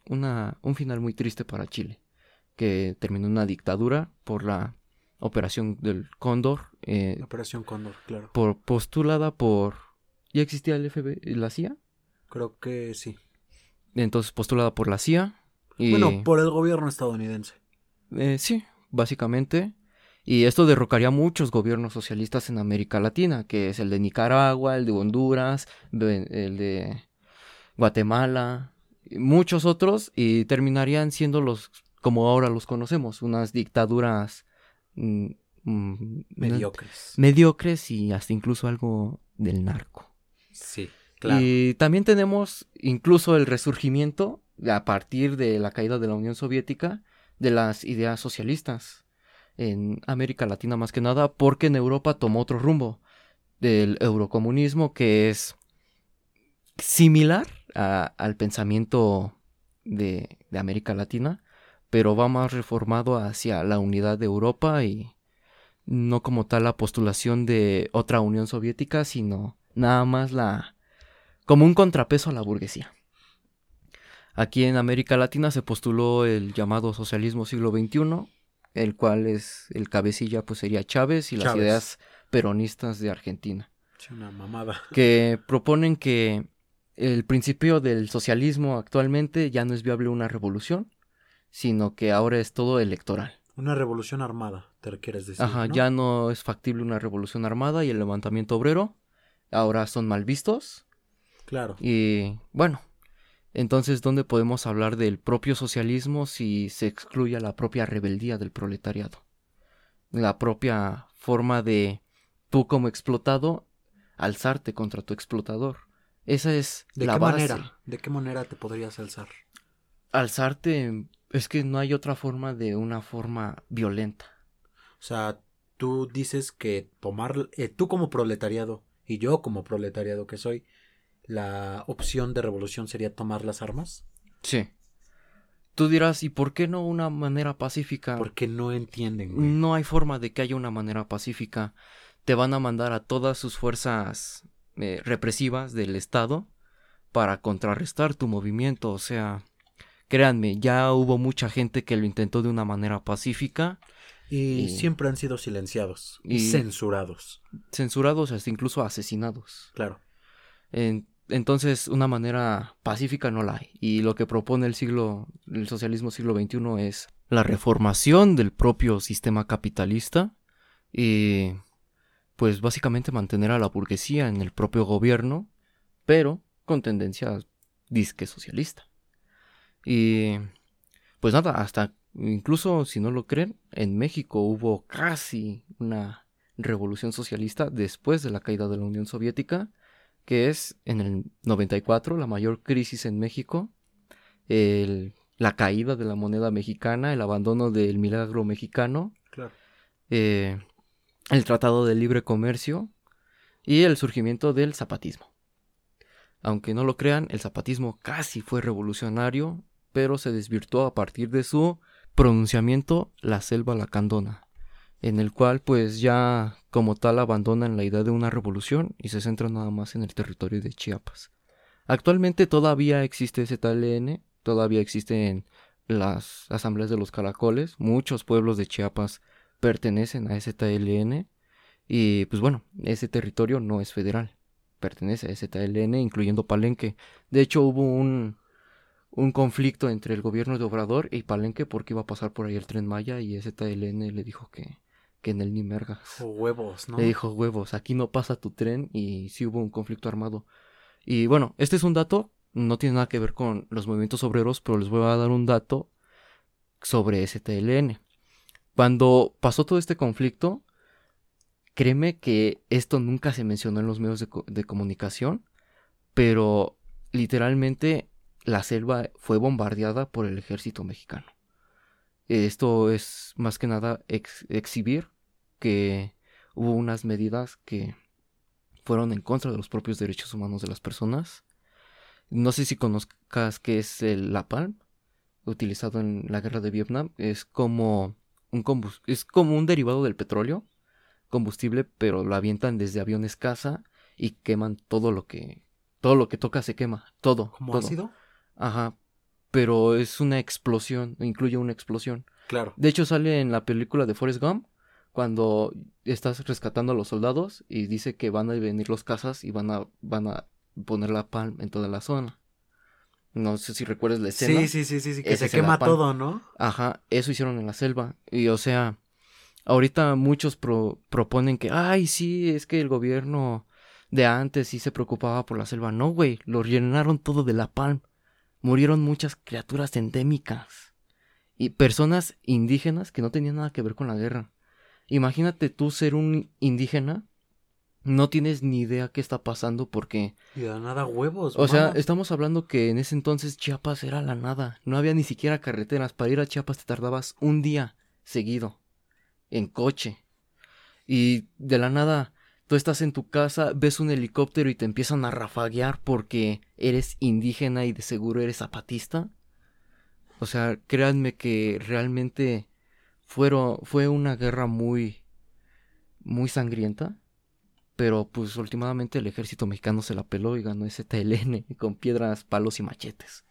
un 0.62 0.76
final 0.76 1.00
muy 1.00 1.14
triste 1.14 1.46
para 1.46 1.68
Chile, 1.68 2.02
que 2.56 2.96
terminó 3.00 3.28
una 3.28 3.46
dictadura 3.46 4.12
por 4.24 4.44
la 4.44 4.76
Operación 5.20 5.78
del 5.82 6.10
Cóndor. 6.18 6.68
Eh, 6.82 7.20
Operación 7.24 7.64
Cóndor, 7.64 7.96
claro. 8.08 8.32
Por, 8.34 8.58
postulada 8.62 9.36
por... 9.36 9.76
¿Ya 10.34 10.42
existía 10.42 10.76
el 10.76 10.90
FBI, 10.90 11.36
la 11.36 11.50
CIA? 11.50 11.76
Creo 12.30 12.58
que 12.60 12.94
sí. 12.94 13.18
Entonces 13.96 14.32
postulada 14.32 14.74
por 14.76 14.88
la 14.88 14.98
CIA. 14.98 15.44
Y... 15.78 15.92
Bueno, 15.92 16.24
por 16.24 16.40
el 16.40 16.50
gobierno 16.50 16.88
estadounidense. 16.88 17.56
Eh, 18.16 18.38
sí, 18.38 18.64
básicamente. 18.92 19.74
Y 20.24 20.44
esto 20.46 20.66
derrocaría 20.66 21.10
muchos 21.10 21.52
gobiernos 21.52 21.94
socialistas 21.94 22.50
en 22.50 22.60
América 22.60 23.00
Latina, 23.00 23.46
que 23.46 23.70
es 23.70 23.80
el 23.80 23.90
de 23.90 24.00
Nicaragua, 24.00 24.78
el 24.78 24.86
de 24.86 24.92
Honduras, 24.92 25.68
el 25.92 26.58
de 26.58 27.04
Guatemala, 27.76 28.74
muchos 29.18 29.66
otros, 29.66 30.12
y 30.16 30.46
terminarían 30.46 31.12
siendo 31.12 31.42
los, 31.42 31.72
como 32.02 32.28
ahora 32.28 32.50
los 32.50 32.66
conocemos, 32.66 33.22
unas 33.22 33.54
dictaduras 33.54 34.46
Mm, 35.00 35.28
mm, 35.64 36.22
mediocres. 36.36 37.14
mediocres 37.18 37.92
y 37.92 38.12
hasta 38.12 38.34
incluso 38.34 38.68
algo 38.68 39.22
del 39.38 39.64
narco. 39.64 40.06
Sí, 40.52 40.90
claro. 41.20 41.40
Y 41.42 41.76
también 41.76 42.04
tenemos 42.04 42.68
incluso 42.76 43.38
el 43.38 43.46
resurgimiento 43.46 44.42
a 44.68 44.84
partir 44.84 45.38
de 45.38 45.58
la 45.60 45.72
caída 45.72 46.00
de 46.00 46.08
la 46.08 46.16
Unión 46.16 46.36
Soviética 46.36 47.04
de 47.38 47.52
las 47.52 47.86
ideas 47.86 48.20
socialistas 48.20 49.06
en 49.56 50.02
América 50.06 50.46
Latina 50.46 50.76
más 50.76 50.92
que 50.92 51.00
nada 51.00 51.32
porque 51.32 51.68
en 51.68 51.78
Europa 51.78 52.16
tomó 52.16 52.42
otro 52.42 52.60
rumbo 52.60 53.00
del 53.62 53.98
eurocomunismo 54.02 54.94
que 54.94 55.30
es 55.30 55.56
similar 56.78 57.48
al 57.76 58.36
pensamiento 58.36 59.36
de, 59.86 60.38
de 60.50 60.60
América 60.60 60.94
Latina 60.94 61.44
pero 61.90 62.16
va 62.16 62.28
más 62.28 62.54
reformado 62.54 63.18
hacia 63.18 63.64
la 63.64 63.80
unidad 63.80 64.18
de 64.18 64.26
Europa 64.26 64.84
y 64.84 65.12
no 65.86 66.22
como 66.22 66.46
tal 66.46 66.64
la 66.64 66.78
postulación 66.78 67.46
de 67.46 67.90
otra 67.94 68.22
Unión 68.22 68.48
Soviética, 68.48 69.06
sino 69.06 69.58
nada 69.74 70.06
más 70.06 70.32
la 70.32 70.76
como 71.46 71.66
un 71.66 71.74
contrapeso 71.74 72.30
a 72.30 72.34
la 72.34 72.42
burguesía. 72.42 72.94
Aquí 74.36 74.64
en 74.64 74.78
América 74.78 75.18
Latina 75.18 75.50
se 75.50 75.64
postuló 75.64 76.26
el 76.26 76.54
llamado 76.54 76.94
socialismo 76.94 77.46
siglo 77.46 77.72
XXI, 77.72 78.30
el 78.76 78.96
cual 78.96 79.26
es 79.26 79.66
el 79.72 79.90
cabecilla 79.90 80.46
pues 80.46 80.60
sería 80.60 80.84
Chávez 80.84 81.34
y 81.34 81.38
las 81.38 81.56
ideas 81.56 81.98
peronistas 82.30 83.00
de 83.00 83.10
Argentina. 83.10 83.72
Una 84.12 84.32
mamada. 84.32 84.82
Que 84.92 85.40
proponen 85.46 85.96
que 85.96 86.48
el 87.00 87.24
principio 87.26 87.80
del 87.80 88.10
socialismo 88.10 88.78
actualmente 88.78 89.52
ya 89.52 89.64
no 89.64 89.74
es 89.74 89.84
viable 89.84 90.10
una 90.10 90.28
revolución, 90.28 90.94
sino 91.50 91.96
que 91.96 92.12
ahora 92.12 92.40
es 92.40 92.54
todo 92.54 92.80
electoral. 92.80 93.40
Una 93.56 93.74
revolución 93.74 94.22
armada, 94.22 94.68
te 94.82 95.00
quieres 95.00 95.26
decir. 95.26 95.44
Ajá, 95.44 95.66
ya 95.66 95.90
no 95.90 96.30
es 96.30 96.44
factible 96.44 96.84
una 96.84 97.00
revolución 97.00 97.46
armada 97.46 97.84
y 97.86 97.90
el 97.90 98.00
levantamiento 98.00 98.56
obrero 98.56 98.96
ahora 99.52 99.88
son 99.88 100.08
mal 100.08 100.26
vistos. 100.26 100.86
Claro. 101.46 101.76
Y 101.80 102.38
bueno, 102.52 102.82
entonces, 103.54 104.02
¿dónde 104.02 104.24
podemos 104.24 104.68
hablar 104.68 104.96
del 104.96 105.20
propio 105.20 105.56
socialismo 105.56 106.26
si 106.26 106.70
se 106.70 106.88
excluye 106.88 107.40
la 107.40 107.56
propia 107.56 107.86
rebeldía 107.86 108.38
del 108.38 108.52
proletariado? 108.52 109.24
La 110.12 110.38
propia 110.38 111.08
forma 111.16 111.62
de 111.62 112.02
tú 112.50 112.68
como 112.68 112.88
explotado 112.88 113.68
alzarte 114.18 114.74
contra 114.74 115.02
tu 115.02 115.14
explotador. 115.14 115.89
Esa 116.30 116.54
es 116.54 116.86
¿De 116.94 117.08
la 117.08 117.14
qué 117.14 117.20
base. 117.20 117.48
manera? 117.48 117.80
¿De 117.86 117.98
qué 117.98 118.10
manera 118.12 118.46
te 118.46 118.56
podrías 118.56 119.00
alzar? 119.00 119.30
Alzarte 120.12 121.06
es 121.32 121.50
que 121.50 121.64
no 121.64 121.80
hay 121.80 121.92
otra 121.94 122.16
forma 122.16 122.54
de 122.54 122.76
una 122.76 123.02
forma 123.02 123.64
violenta. 123.70 124.26
O 125.00 125.02
sea, 125.02 125.40
tú 125.78 126.08
dices 126.08 126.52
que 126.52 126.92
tomar, 127.00 127.50
eh, 127.54 127.68
tú 127.68 127.88
como 127.88 128.12
proletariado 128.12 128.84
y 129.08 129.18
yo 129.18 129.42
como 129.42 129.64
proletariado 129.64 130.28
que 130.28 130.38
soy, 130.38 130.66
la 131.24 131.84
opción 131.88 132.36
de 132.36 132.44
revolución 132.44 132.88
sería 132.88 133.16
tomar 133.16 133.44
las 133.44 133.64
armas. 133.64 134.06
Sí. 134.44 134.70
Tú 135.74 135.88
dirás, 135.88 136.22
¿y 136.22 136.30
por 136.30 136.54
qué 136.54 136.68
no 136.68 136.86
una 136.86 137.10
manera 137.10 137.58
pacífica? 137.58 138.18
Porque 138.18 138.48
no 138.48 138.72
entienden. 138.72 139.34
Güey. 139.34 139.48
No 139.48 139.74
hay 139.74 139.84
forma 139.84 140.20
de 140.20 140.32
que 140.32 140.44
haya 140.44 140.56
una 140.56 140.70
manera 140.70 141.08
pacífica. 141.08 141.74
Te 142.24 142.36
van 142.36 142.54
a 142.54 142.60
mandar 142.60 142.92
a 142.94 143.00
todas 143.00 143.40
sus 143.40 143.58
fuerzas 143.58 144.48
eh, 144.80 145.02
represivas 145.04 145.74
del 145.74 145.96
Estado 145.96 146.48
para 147.12 147.42
contrarrestar 147.42 148.16
tu 148.16 148.28
movimiento. 148.28 148.92
O 148.92 149.00
sea, 149.00 149.44
Créanme, 150.10 150.60
ya 150.60 150.92
hubo 150.92 151.20
mucha 151.20 151.50
gente 151.50 151.84
que 151.84 151.96
lo 151.96 152.04
intentó 152.04 152.42
de 152.42 152.50
una 152.50 152.66
manera 152.66 153.04
pacífica. 153.04 153.80
Y, 154.28 154.70
siempre 154.70 155.08
han 155.08 155.18
sido 155.18 155.38
silenciados 155.38 156.20
y, 156.24 156.50
censurados. 156.50 157.44
Censurados 157.72 158.32
hasta 158.32 158.50
incluso 158.50 158.84
asesinados. 158.84 159.72
Claro. 159.76 160.00
entonces, 160.72 161.88
una 161.88 162.08
manera 162.08 162.76
pacífica 162.82 163.30
no 163.30 163.44
la 163.44 163.58
hay. 163.58 163.70
Y 163.80 164.02
lo 164.02 164.16
que 164.16 164.26
propone 164.26 164.66
el 164.66 164.74
siglo, 164.74 165.28
el 165.48 165.68
socialismo 165.68 166.10
siglo 166.10 166.34
XXI 166.36 166.88
es 166.88 167.08
la 167.30 167.44
reformación 167.44 168.36
del 168.36 168.52
propio 168.52 169.00
sistema 169.00 169.46
capitalista 169.46 170.34
y 170.92 171.54
pues 172.40 172.62
básicamente 172.62 173.12
mantener 173.12 173.52
a 173.52 173.60
la 173.60 173.68
burguesía 173.68 174.30
en 174.30 174.42
el 174.42 174.54
propio 174.54 174.86
gobierno, 174.86 175.50
pero 176.06 176.42
con 176.64 176.82
tendencia 176.82 177.38
disque 177.90 178.26
socialista. 178.26 178.88
Y 179.84 180.38
pues 181.20 181.34
nada, 181.34 181.52
hasta 181.52 181.94
incluso 182.14 182.86
si 182.86 183.02
no 183.02 183.12
lo 183.12 183.28
creen, 183.28 183.60
en 183.72 183.98
México 183.98 184.40
hubo 184.40 184.86
casi 184.88 185.66
una 185.80 186.28
revolución 186.58 187.12
socialista 187.12 187.70
después 187.70 188.24
de 188.24 188.30
la 188.30 188.40
caída 188.40 188.70
de 188.70 188.78
la 188.78 188.86
Unión 188.86 189.06
Soviética, 189.06 189.70
que 190.24 190.48
es 190.48 190.78
en 190.86 191.02
el 191.02 191.26
94 191.44 192.16
la 192.16 192.26
mayor 192.26 192.64
crisis 192.64 193.06
en 193.06 193.20
México, 193.20 193.70
la 194.48 195.56
caída 195.58 195.98
de 195.98 196.06
la 196.06 196.16
moneda 196.16 196.52
mexicana, 196.52 197.12
el 197.12 197.20
abandono 197.20 197.70
del 197.70 197.98
milagro 197.98 198.46
mexicano. 198.46 199.12
Claro. 199.30 199.52
eh, 200.10 200.58
el 201.30 201.46
Tratado 201.46 201.86
de 201.86 201.96
Libre 201.96 202.24
Comercio 202.24 202.90
y 203.64 203.84
el 203.84 203.98
surgimiento 203.98 204.54
del 204.54 204.74
zapatismo. 204.74 205.32
Aunque 206.42 206.74
no 206.74 206.84
lo 206.84 206.98
crean, 206.98 207.28
el 207.30 207.40
zapatismo 207.40 208.00
casi 208.02 208.42
fue 208.42 208.62
revolucionario, 208.62 209.64
pero 209.92 210.18
se 210.18 210.32
desvirtuó 210.32 210.86
a 210.86 210.96
partir 210.96 211.30
de 211.30 211.44
su 211.44 211.80
pronunciamiento 212.16 213.12
La 213.22 213.42
Selva 213.42 213.76
Lacandona, 213.76 214.48
en 215.02 215.20
el 215.20 215.32
cual 215.32 215.60
pues 215.60 216.02
ya 216.02 216.58
como 216.72 216.96
tal 216.96 217.20
abandonan 217.20 217.78
la 217.78 217.84
idea 217.84 218.04
de 218.04 218.12
una 218.12 218.30
revolución 218.30 218.96
y 218.98 219.10
se 219.10 219.22
centran 219.22 219.54
nada 219.54 219.70
más 219.70 219.96
en 219.96 220.04
el 220.04 220.14
territorio 220.16 220.62
de 220.62 220.74
Chiapas. 220.74 221.32
Actualmente 221.86 222.48
todavía 222.48 223.04
existe 223.04 223.46
ZLN, 223.46 224.24
todavía 224.42 224.82
existen 224.82 225.46
las 225.88 226.46
asambleas 226.50 226.90
de 226.90 226.98
los 226.98 227.12
caracoles, 227.12 227.76
muchos 227.78 228.24
pueblos 228.24 228.58
de 228.58 228.68
Chiapas 228.68 229.22
pertenecen 229.60 230.32
a 230.32 230.40
ZLN 230.40 231.28
y 231.88 232.26
pues 232.26 232.42
bueno, 232.42 232.64
ese 232.84 233.08
territorio 233.08 233.60
no 233.60 233.82
es 233.82 233.94
federal, 233.94 234.38
pertenece 234.80 235.32
a 235.32 235.36
ZLN 235.36 235.96
incluyendo 235.96 236.46
Palenque. 236.46 236.96
De 237.30 237.42
hecho 237.42 237.62
hubo 237.64 237.82
un, 237.82 238.38
un 239.12 239.32
conflicto 239.32 239.90
entre 239.90 240.14
el 240.14 240.22
gobierno 240.22 240.58
de 240.58 240.64
Obrador 240.64 241.10
y 241.12 241.24
Palenque 241.24 241.66
porque 241.66 241.94
iba 241.94 242.02
a 242.02 242.08
pasar 242.08 242.34
por 242.34 242.46
ahí 242.46 242.56
el 242.56 242.68
tren 242.68 242.86
Maya 242.86 243.20
y 243.20 243.40
ZLN 243.42 244.16
le 244.16 244.24
dijo 244.24 244.50
que, 244.52 244.78
que 245.22 245.32
en 245.32 245.42
el 245.42 245.54
ni 245.54 245.64
mergas. 245.64 246.00
huevos, 246.22 246.90
¿no? 246.90 246.98
Le 246.98 247.06
dijo 247.06 247.32
huevos, 247.32 247.74
aquí 247.74 247.94
no 247.94 248.12
pasa 248.12 248.36
tu 248.36 248.52
tren 248.52 248.90
y 248.94 249.30
sí 249.30 249.46
hubo 249.46 249.60
un 249.60 249.70
conflicto 249.70 250.10
armado. 250.10 250.46
Y 251.06 251.28
bueno, 251.28 251.56
este 251.58 251.76
es 251.76 251.84
un 251.84 251.94
dato, 251.94 252.32
no 252.54 252.78
tiene 252.78 252.96
nada 252.96 253.10
que 253.10 253.20
ver 253.20 253.34
con 253.34 253.68
los 253.70 253.88
movimientos 253.88 254.24
obreros, 254.24 254.62
pero 254.62 254.78
les 254.78 254.90
voy 254.90 255.04
a 255.04 255.16
dar 255.16 255.30
un 255.32 255.46
dato 255.46 255.90
sobre 256.82 257.26
STLN. 257.26 258.00
Cuando 258.80 259.36
pasó 259.42 259.66
todo 259.66 259.78
este 259.78 259.98
conflicto, 259.98 260.64
créeme 261.74 262.18
que 262.18 262.64
esto 262.70 263.02
nunca 263.02 263.34
se 263.34 263.44
mencionó 263.44 263.82
en 263.82 263.88
los 263.88 264.00
medios 264.00 264.26
de, 264.48 264.64
comunicación, 264.64 265.44
pero 266.14 266.78
literalmente 267.12 268.10
la 268.46 268.64
selva 268.64 269.10
fue 269.18 269.38
bombardeada 269.38 270.10
por 270.10 270.26
el 270.26 270.38
ejército 270.38 270.86
mexicano. 270.86 271.26
Esto 272.30 272.90
es 272.90 273.34
más 273.36 273.60
que 273.60 273.68
nada 273.68 274.02
exhibir 274.08 275.10
que 275.60 276.16
hubo 276.56 276.72
unas 276.72 277.04
medidas 277.04 277.58
que 277.66 277.96
fueron 278.86 279.12
en 279.12 279.20
contra 279.20 279.52
de 279.52 279.58
los 279.58 279.68
propios 279.68 280.00
derechos 280.00 280.34
humanos 280.34 280.62
de 280.62 280.70
las 280.70 280.80
personas. 280.80 281.44
No 282.30 282.54
sé 282.54 282.64
si 282.64 282.78
conozcas 282.78 283.60
qué 283.60 283.80
es 283.80 284.02
el 284.02 284.34
Palm, 284.48 284.80
utilizado 285.44 286.00
en 286.00 286.28
la 286.30 286.40
guerra 286.40 286.62
de 286.62 286.72
Vietnam. 286.72 287.10
Es 287.18 287.44
como 287.44 288.16
un 288.52 288.64
es 289.06 289.26
como 289.26 289.58
un 289.58 289.66
derivado 289.66 290.04
del 290.04 290.16
petróleo, 290.16 290.66
combustible, 291.30 291.84
pero 291.84 292.24
lo 292.24 292.36
avientan 292.36 292.78
desde 292.78 293.00
aviones 293.00 293.36
caza 293.36 293.84
y 294.18 294.32
queman 294.32 294.78
todo 294.88 295.12
lo 295.12 295.26
que 295.26 295.64
todo 296.02 296.16
lo 296.16 296.30
que 296.30 296.38
toca 296.38 296.62
se 296.62 296.76
quema, 296.76 297.06
todo. 297.22 297.52
¿Como 297.52 297.76
ácido? 297.78 298.12
Ajá. 298.56 298.96
Pero 299.52 299.96
es 299.96 300.20
una 300.22 300.40
explosión, 300.40 301.16
incluye 301.20 301.58
una 301.58 301.74
explosión. 301.74 302.26
Claro. 302.48 302.74
De 302.78 302.90
hecho 302.90 303.06
sale 303.06 303.42
en 303.42 303.52
la 303.52 303.66
película 303.66 304.06
de 304.06 304.16
Forrest 304.16 304.42
Gump 304.42 304.66
cuando 305.12 305.74
estás 306.06 306.46
rescatando 306.46 306.94
a 306.94 306.96
los 306.96 307.10
soldados 307.10 307.64
y 307.68 307.88
dice 307.88 308.16
que 308.16 308.30
van 308.30 308.50
a 308.50 308.54
venir 308.54 308.90
los 308.90 309.04
cazas 309.04 309.44
y 309.44 309.52
van 309.52 309.72
a, 309.72 309.88
van 310.02 310.28
a 310.28 310.46
poner 310.86 311.10
la 311.10 311.28
palm 311.28 311.60
en 311.60 311.70
toda 311.70 311.88
la 311.88 312.02
zona. 312.02 312.39
No 313.34 313.58
sé 313.58 313.74
si 313.74 313.86
recuerdas 313.86 314.20
la 314.20 314.30
escena. 314.30 314.62
Sí, 314.62 314.68
sí, 314.68 314.86
sí, 314.86 315.00
sí, 315.00 315.14
sí 315.16 315.24
que 315.24 315.38
se 315.38 315.50
quema 315.50 315.78
todo, 315.78 316.14
¿no? 316.14 316.42
Ajá, 316.58 317.02
eso 317.10 317.32
hicieron 317.32 317.60
en 317.60 317.68
la 317.68 317.74
selva. 317.74 318.16
Y 318.32 318.48
o 318.48 318.58
sea, 318.58 318.98
ahorita 319.66 320.16
muchos 320.16 320.56
proponen 320.56 321.58
que, 321.58 321.70
ay, 321.72 322.08
sí, 322.08 322.50
es 322.50 322.66
que 322.66 322.82
el 322.82 322.88
gobierno 322.88 323.68
de 324.12 324.26
antes 324.26 324.68
sí 324.70 324.80
se 324.80 324.92
preocupaba 324.92 325.46
por 325.46 325.58
la 325.58 325.66
selva. 325.66 325.92
No, 325.92 326.10
güey, 326.10 326.40
lo 326.46 326.64
llenaron 326.64 327.20
todo 327.20 327.44
de 327.44 327.54
la 327.54 327.72
palm. 327.72 328.02
Murieron 328.62 329.00
muchas 329.00 329.36
criaturas 329.36 329.96
endémicas. 329.96 330.94
Y 331.56 331.72
personas 331.72 332.38
indígenas 332.42 333.12
que 333.12 333.22
no 333.22 333.32
tenían 333.32 333.58
nada 333.58 333.72
que 333.72 333.82
ver 333.82 333.96
con 333.96 334.08
la 334.08 334.16
guerra. 334.16 334.52
Imagínate 335.08 335.70
tú 335.70 335.92
ser 335.92 336.16
un 336.16 336.52
indígena, 336.60 337.26
no 338.04 338.30
tienes 338.30 338.64
ni 338.64 338.82
idea 338.82 339.10
qué 339.10 339.22
está 339.22 339.44
pasando 339.44 339.90
porque... 339.90 340.36
Y 340.56 340.62
de 340.62 340.80
nada 340.80 341.06
huevos. 341.06 341.56
O 341.58 341.68
sea, 341.68 341.92
estamos 341.96 342.32
hablando 342.32 342.68
que 342.68 342.90
en 342.90 342.98
ese 342.98 343.16
entonces 343.16 343.58
Chiapas 343.58 344.04
era 344.04 344.22
la 344.22 344.36
nada. 344.36 344.80
No 344.86 344.98
había 344.98 345.14
ni 345.14 345.24
siquiera 345.24 345.62
carreteras. 345.62 346.14
Para 346.14 346.32
ir 346.32 346.40
a 346.40 346.48
Chiapas 346.48 346.78
te 346.78 346.86
tardabas 346.86 347.36
un 347.40 347.62
día 347.62 347.96
seguido. 348.24 348.80
En 349.50 349.68
coche. 349.68 350.18
Y 351.06 351.48
de 351.58 351.78
la 351.78 351.90
nada, 351.90 352.34
tú 352.68 352.76
estás 352.76 353.02
en 353.02 353.12
tu 353.12 353.30
casa, 353.30 353.74
ves 353.76 354.00
un 354.00 354.12
helicóptero 354.12 354.70
y 354.70 354.76
te 354.76 354.86
empiezan 354.86 355.26
a 355.26 355.32
rafaguear 355.32 356.00
porque 356.04 356.62
eres 356.78 357.18
indígena 357.20 357.86
y 357.86 357.94
de 357.94 358.04
seguro 358.04 358.42
eres 358.42 358.58
zapatista. 358.58 359.30
O 360.40 360.46
sea, 360.46 360.78
créanme 360.88 361.36
que 361.36 361.80
realmente 361.86 362.68
fueron, 363.26 363.80
fue 363.84 364.08
una 364.08 364.36
guerra 364.36 364.68
muy, 364.68 365.24
muy 366.24 366.48
sangrienta. 366.48 367.16
Pero 368.00 368.30
pues 368.30 368.56
últimamente 368.56 369.20
el 369.20 369.28
ejército 369.28 369.68
mexicano 369.68 370.02
se 370.02 370.16
la 370.16 370.24
peló 370.24 370.56
y 370.56 370.64
ganó 370.64 370.86
ese 370.86 371.04
TLN 371.04 371.66
con 371.78 371.96
piedras, 371.96 372.46
palos 372.46 372.80
y 372.80 372.84
machetes. 372.84 373.44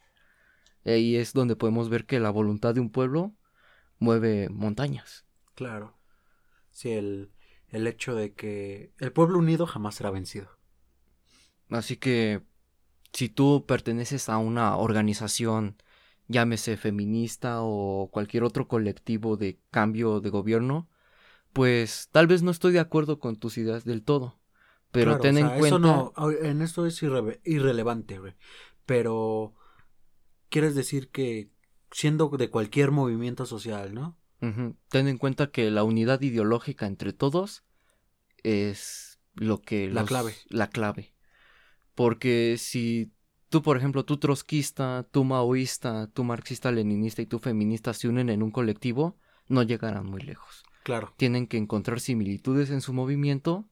Ahí 0.87 1.17
es 1.17 1.35
donde 1.35 1.55
podemos 1.55 1.91
ver 1.91 2.07
que 2.07 2.19
la 2.19 2.31
voluntad 2.31 2.75
de 2.75 2.81
un 2.81 2.89
pueblo 2.89 3.35
mueve 3.99 4.49
montañas. 4.49 5.27
Claro. 5.55 5.99
Sí, 6.71 6.93
el, 6.93 7.31
el 7.69 7.87
hecho 7.87 8.15
de 8.15 8.33
que 8.33 8.91
el 8.97 9.13
pueblo 9.13 9.39
unido 9.39 9.67
jamás 9.67 9.97
será 9.97 10.11
vencido. 10.11 10.49
Así 11.69 11.99
que 11.99 12.41
si 13.13 13.29
tú 13.29 13.67
perteneces 13.67 14.31
a 14.31 14.39
una 14.39 14.79
organización 14.79 15.77
llámese 16.27 16.79
feminista 16.79 17.59
o 17.61 18.09
cualquier 18.11 18.45
otro 18.45 18.67
colectivo 18.67 19.37
de 19.37 19.61
cambio 19.71 20.21
de 20.21 20.31
gobierno, 20.31 20.89
pues 21.53 22.09
tal 22.13 22.27
vez 22.27 22.43
no 22.43 22.51
estoy 22.51 22.73
de 22.73 22.81
acuerdo 22.81 23.19
con 23.19 23.37
tus 23.37 23.59
ideas 23.59 23.85
del 23.85 24.03
todo. 24.03 24.38
Pero 24.91 25.19
ten 25.19 25.39
en 25.39 25.49
cuenta. 25.49 25.67
Eso 25.67 25.79
no, 25.79 26.13
en 26.43 26.63
esto 26.63 26.87
es 26.87 27.03
irrelevante, 27.03 28.19
güey. 28.19 28.35
Pero 28.87 29.55
quieres 30.49 30.75
decir 30.75 31.11
que 31.11 31.51
siendo 31.91 32.29
de 32.29 32.51
cualquier 32.51 32.91
movimiento 32.91 33.47
social, 33.47 33.95
¿no? 33.95 34.19
Ten 34.89 35.09
en 35.09 35.19
cuenta 35.19 35.51
que 35.51 35.71
la 35.71 35.85
unidad 35.85 36.21
ideológica 36.23 36.87
entre 36.87 37.13
todos 37.13 37.65
es 38.43 39.19
lo 39.35 39.61
que... 39.61 39.91
La 39.91 40.05
clave. 40.05 40.35
La 40.49 40.71
clave. 40.71 41.15
Porque 41.95 42.57
si 42.59 43.13
tú, 43.49 43.63
por 43.63 43.77
ejemplo, 43.77 44.05
tú 44.05 44.19
trotskista, 44.19 45.07
tú 45.11 45.25
maoísta, 45.25 46.09
tú 46.13 46.23
marxista-leninista 46.25 47.21
y 47.21 47.27
tú 47.27 47.41
feminista 47.41 47.93
se 47.93 48.09
unen 48.09 48.31
en 48.31 48.43
un 48.43 48.53
colectivo, 48.53 49.19
no 49.49 49.63
llegarán 49.65 50.07
muy 50.07 50.21
lejos. 50.23 50.63
Claro. 50.85 51.13
Tienen 51.17 51.47
que 51.47 51.57
encontrar 51.57 52.01
similitudes 52.01 52.71
en 52.71 52.81
su 52.81 52.93
movimiento 52.93 53.69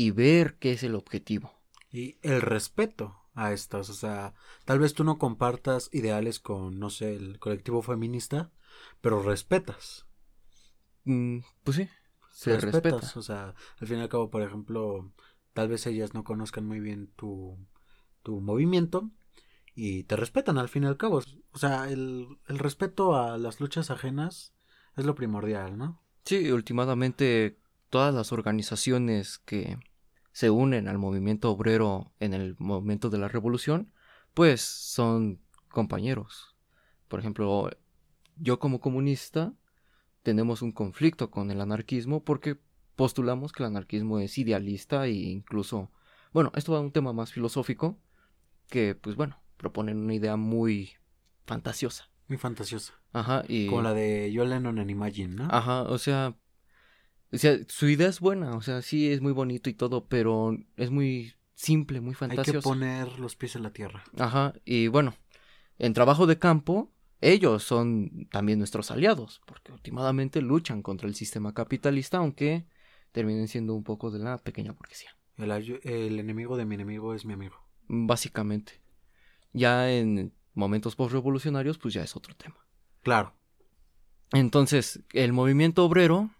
y 0.00 0.12
ver 0.12 0.56
qué 0.58 0.72
es 0.72 0.82
el 0.82 0.94
objetivo. 0.94 1.52
Y 1.92 2.16
el 2.22 2.40
respeto 2.40 3.18
a 3.34 3.52
estas, 3.52 3.90
o 3.90 3.92
sea, 3.92 4.32
tal 4.64 4.78
vez 4.78 4.94
tú 4.94 5.04
no 5.04 5.18
compartas 5.18 5.90
ideales 5.92 6.40
con, 6.40 6.78
no 6.78 6.88
sé, 6.88 7.14
el 7.16 7.38
colectivo 7.38 7.82
feminista, 7.82 8.50
pero 9.02 9.22
respetas. 9.22 10.06
Mm, 11.04 11.40
pues 11.64 11.76
sí, 11.76 11.88
se 12.32 12.58
respetas. 12.58 13.14
O 13.18 13.20
sea, 13.20 13.54
al 13.78 13.86
fin 13.86 13.98
y 13.98 14.00
al 14.00 14.08
cabo, 14.08 14.30
por 14.30 14.40
ejemplo, 14.40 15.12
tal 15.52 15.68
vez 15.68 15.86
ellas 15.86 16.14
no 16.14 16.24
conozcan 16.24 16.64
muy 16.64 16.80
bien 16.80 17.08
tu 17.14 17.58
tu 18.22 18.40
movimiento 18.40 19.10
y 19.74 20.04
te 20.04 20.16
respetan 20.16 20.56
al 20.56 20.70
fin 20.70 20.84
y 20.84 20.86
al 20.86 20.96
cabo. 20.96 21.20
O 21.52 21.58
sea, 21.58 21.90
el, 21.90 22.26
el 22.48 22.58
respeto 22.58 23.16
a 23.16 23.36
las 23.36 23.60
luchas 23.60 23.90
ajenas 23.90 24.54
es 24.96 25.04
lo 25.04 25.14
primordial, 25.14 25.76
¿no? 25.76 26.02
Sí, 26.24 26.50
últimamente 26.50 27.58
todas 27.90 28.14
las 28.14 28.32
organizaciones 28.32 29.38
que 29.38 29.78
se 30.32 30.50
unen 30.50 30.88
al 30.88 30.98
movimiento 30.98 31.50
obrero 31.50 32.12
en 32.20 32.34
el 32.34 32.56
momento 32.58 33.10
de 33.10 33.18
la 33.18 33.28
revolución, 33.28 33.92
pues 34.34 34.60
son 34.60 35.40
compañeros. 35.68 36.56
Por 37.08 37.20
ejemplo, 37.20 37.70
yo 38.36 38.58
como 38.58 38.80
comunista 38.80 39.52
tenemos 40.22 40.62
un 40.62 40.72
conflicto 40.72 41.30
con 41.30 41.50
el 41.50 41.60
anarquismo 41.60 42.24
porque 42.24 42.58
postulamos 42.96 43.52
que 43.52 43.62
el 43.62 43.68
anarquismo 43.68 44.20
es 44.20 44.36
idealista 44.38 45.06
e 45.06 45.12
incluso, 45.12 45.90
bueno, 46.32 46.52
esto 46.54 46.72
va 46.72 46.78
a 46.78 46.82
un 46.82 46.92
tema 46.92 47.12
más 47.12 47.32
filosófico, 47.32 47.98
que, 48.68 48.94
pues 48.94 49.16
bueno, 49.16 49.42
proponen 49.56 49.98
una 49.98 50.14
idea 50.14 50.36
muy 50.36 50.92
fantasiosa. 51.46 52.10
Muy 52.28 52.38
fantasiosa. 52.38 52.94
Ajá, 53.12 53.42
y... 53.48 53.66
Como 53.66 53.82
la 53.82 53.94
de 53.94 54.32
John 54.34 54.50
Lennon 54.50 54.78
en 54.78 54.90
Imagine, 54.90 55.34
¿no? 55.34 55.48
Ajá, 55.50 55.82
o 55.82 55.98
sea, 55.98 56.36
o 57.32 57.38
sea, 57.38 57.58
su 57.68 57.88
idea 57.88 58.08
es 58.08 58.20
buena, 58.20 58.56
o 58.56 58.62
sea, 58.62 58.82
sí 58.82 59.10
es 59.10 59.20
muy 59.20 59.32
bonito 59.32 59.70
y 59.70 59.74
todo, 59.74 60.06
pero 60.06 60.56
es 60.76 60.90
muy 60.90 61.34
simple, 61.54 62.00
muy 62.00 62.14
fantasioso. 62.14 62.50
Hay 62.50 62.62
que 62.62 62.62
poner 62.62 63.18
los 63.18 63.36
pies 63.36 63.56
en 63.56 63.62
la 63.62 63.72
tierra. 63.72 64.02
Ajá, 64.18 64.54
y 64.64 64.88
bueno, 64.88 65.14
en 65.78 65.92
trabajo 65.94 66.26
de 66.26 66.38
campo, 66.38 66.90
ellos 67.20 67.62
son 67.62 68.28
también 68.30 68.58
nuestros 68.58 68.90
aliados, 68.90 69.42
porque 69.46 69.72
últimamente 69.72 70.40
luchan 70.40 70.82
contra 70.82 71.06
el 71.08 71.14
sistema 71.14 71.54
capitalista, 71.54 72.18
aunque 72.18 72.66
terminen 73.12 73.48
siendo 73.48 73.74
un 73.74 73.84
poco 73.84 74.10
de 74.10 74.18
la 74.18 74.38
pequeña 74.38 74.72
burguesía. 74.72 75.10
El, 75.36 76.18
enemigo 76.18 76.56
de 76.56 76.64
mi 76.64 76.74
enemigo 76.74 77.14
es 77.14 77.24
mi 77.24 77.32
amigo. 77.32 77.56
Básicamente. 77.88 78.80
Ya 79.52 79.90
en 79.90 80.32
momentos 80.54 80.96
postrevolucionarios, 80.96 81.78
pues 81.78 81.94
ya 81.94 82.02
es 82.02 82.14
otro 82.16 82.34
tema. 82.34 82.56
Claro. 83.02 83.34
Entonces, 84.32 85.00
el 85.12 85.32
movimiento 85.32 85.84
obrero 85.84 86.30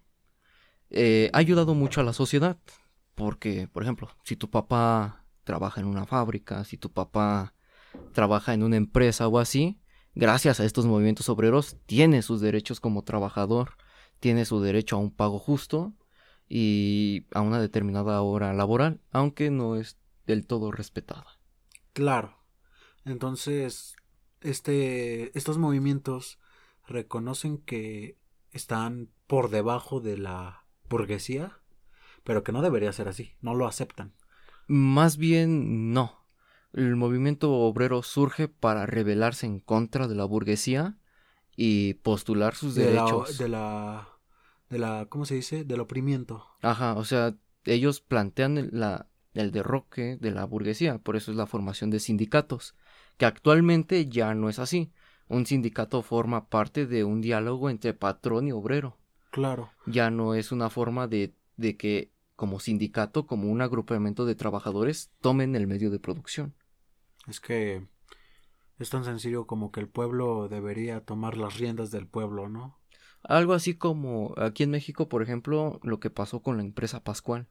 eh, 0.91 1.29
ha 1.33 1.37
ayudado 1.37 1.73
mucho 1.73 2.01
a 2.01 2.03
la 2.03 2.13
sociedad. 2.13 2.57
Porque, 3.15 3.67
por 3.67 3.83
ejemplo, 3.83 4.09
si 4.23 4.35
tu 4.35 4.49
papá 4.49 5.25
trabaja 5.43 5.81
en 5.81 5.87
una 5.87 6.05
fábrica, 6.05 6.63
si 6.63 6.77
tu 6.77 6.91
papá 6.91 7.53
trabaja 8.13 8.53
en 8.53 8.63
una 8.63 8.77
empresa 8.77 9.27
o 9.27 9.37
así, 9.39 9.79
gracias 10.15 10.59
a 10.59 10.65
estos 10.65 10.85
movimientos 10.85 11.29
obreros, 11.29 11.77
tiene 11.85 12.21
sus 12.21 12.41
derechos 12.41 12.79
como 12.79 13.03
trabajador, 13.03 13.77
tiene 14.19 14.45
su 14.45 14.61
derecho 14.61 14.95
a 14.95 14.99
un 14.99 15.11
pago 15.11 15.39
justo 15.39 15.93
y 16.47 17.27
a 17.33 17.41
una 17.41 17.59
determinada 17.59 18.21
hora 18.21 18.53
laboral, 18.53 19.01
aunque 19.11 19.51
no 19.51 19.75
es 19.75 19.97
del 20.25 20.45
todo 20.45 20.71
respetada. 20.71 21.39
Claro. 21.93 22.37
Entonces, 23.03 23.95
este, 24.41 25.37
estos 25.37 25.57
movimientos 25.57 26.39
reconocen 26.87 27.57
que 27.57 28.17
están 28.51 29.09
por 29.27 29.49
debajo 29.49 29.99
de 30.01 30.17
la 30.17 30.60
burguesía, 30.91 31.57
pero 32.23 32.43
que 32.43 32.51
no 32.51 32.61
debería 32.61 32.93
ser 32.93 33.07
así, 33.07 33.31
no 33.41 33.55
lo 33.55 33.65
aceptan. 33.67 34.13
Más 34.67 35.17
bien 35.17 35.91
no. 35.93 36.19
El 36.73 36.95
movimiento 36.95 37.51
obrero 37.51 38.03
surge 38.03 38.47
para 38.47 38.85
rebelarse 38.85 39.45
en 39.45 39.59
contra 39.59 40.07
de 40.07 40.15
la 40.15 40.25
burguesía 40.25 40.97
y 41.55 41.95
postular 41.95 42.55
sus 42.55 42.75
De 42.75 42.93
la, 42.93 43.03
derechos. 43.05 43.37
de 43.37 43.49
la, 43.49 44.07
de 44.69 44.79
la, 44.79 45.05
¿cómo 45.09 45.25
se 45.25 45.35
dice? 45.35 45.63
Del 45.65 45.81
oprimimiento. 45.81 46.45
Ajá, 46.61 46.93
o 46.93 47.03
sea, 47.03 47.35
ellos 47.65 47.99
plantean 47.99 48.57
el, 48.57 48.69
la, 48.71 49.07
el 49.33 49.51
derroque 49.51 50.17
de 50.21 50.31
la 50.31 50.45
burguesía, 50.45 50.99
por 50.99 51.15
eso 51.17 51.31
es 51.31 51.37
la 51.37 51.47
formación 51.47 51.89
de 51.89 51.99
sindicatos, 51.99 52.75
que 53.17 53.25
actualmente 53.25 54.07
ya 54.07 54.33
no 54.33 54.47
es 54.49 54.59
así. 54.59 54.91
Un 55.27 55.45
sindicato 55.45 56.01
forma 56.03 56.47
parte 56.49 56.85
de 56.85 57.03
un 57.03 57.19
diálogo 57.21 57.69
entre 57.69 57.93
patrón 57.93 58.47
y 58.47 58.51
obrero. 58.53 58.97
Claro. 59.31 59.71
Ya 59.87 60.11
no 60.11 60.35
es 60.35 60.51
una 60.51 60.69
forma 60.69 61.07
de, 61.07 61.33
de 61.57 61.77
que 61.77 62.11
como 62.35 62.59
sindicato, 62.59 63.25
como 63.27 63.49
un 63.51 63.61
agrupamiento 63.61 64.25
de 64.25 64.35
trabajadores, 64.35 65.11
tomen 65.21 65.55
el 65.55 65.67
medio 65.67 65.89
de 65.89 65.99
producción. 65.99 66.53
Es 67.27 67.39
que 67.39 67.85
es 68.79 68.89
tan 68.89 69.03
sencillo 69.05 69.45
como 69.45 69.71
que 69.71 69.79
el 69.79 69.87
pueblo 69.87 70.47
debería 70.49 71.01
tomar 71.01 71.37
las 71.37 71.57
riendas 71.59 71.91
del 71.91 72.07
pueblo, 72.07 72.49
¿no? 72.49 72.79
Algo 73.23 73.53
así 73.53 73.75
como 73.75 74.33
aquí 74.37 74.63
en 74.63 74.71
México, 74.71 75.07
por 75.07 75.21
ejemplo, 75.21 75.79
lo 75.83 75.99
que 75.99 76.09
pasó 76.09 76.41
con 76.41 76.57
la 76.57 76.63
empresa 76.63 77.03
Pascual. 77.03 77.47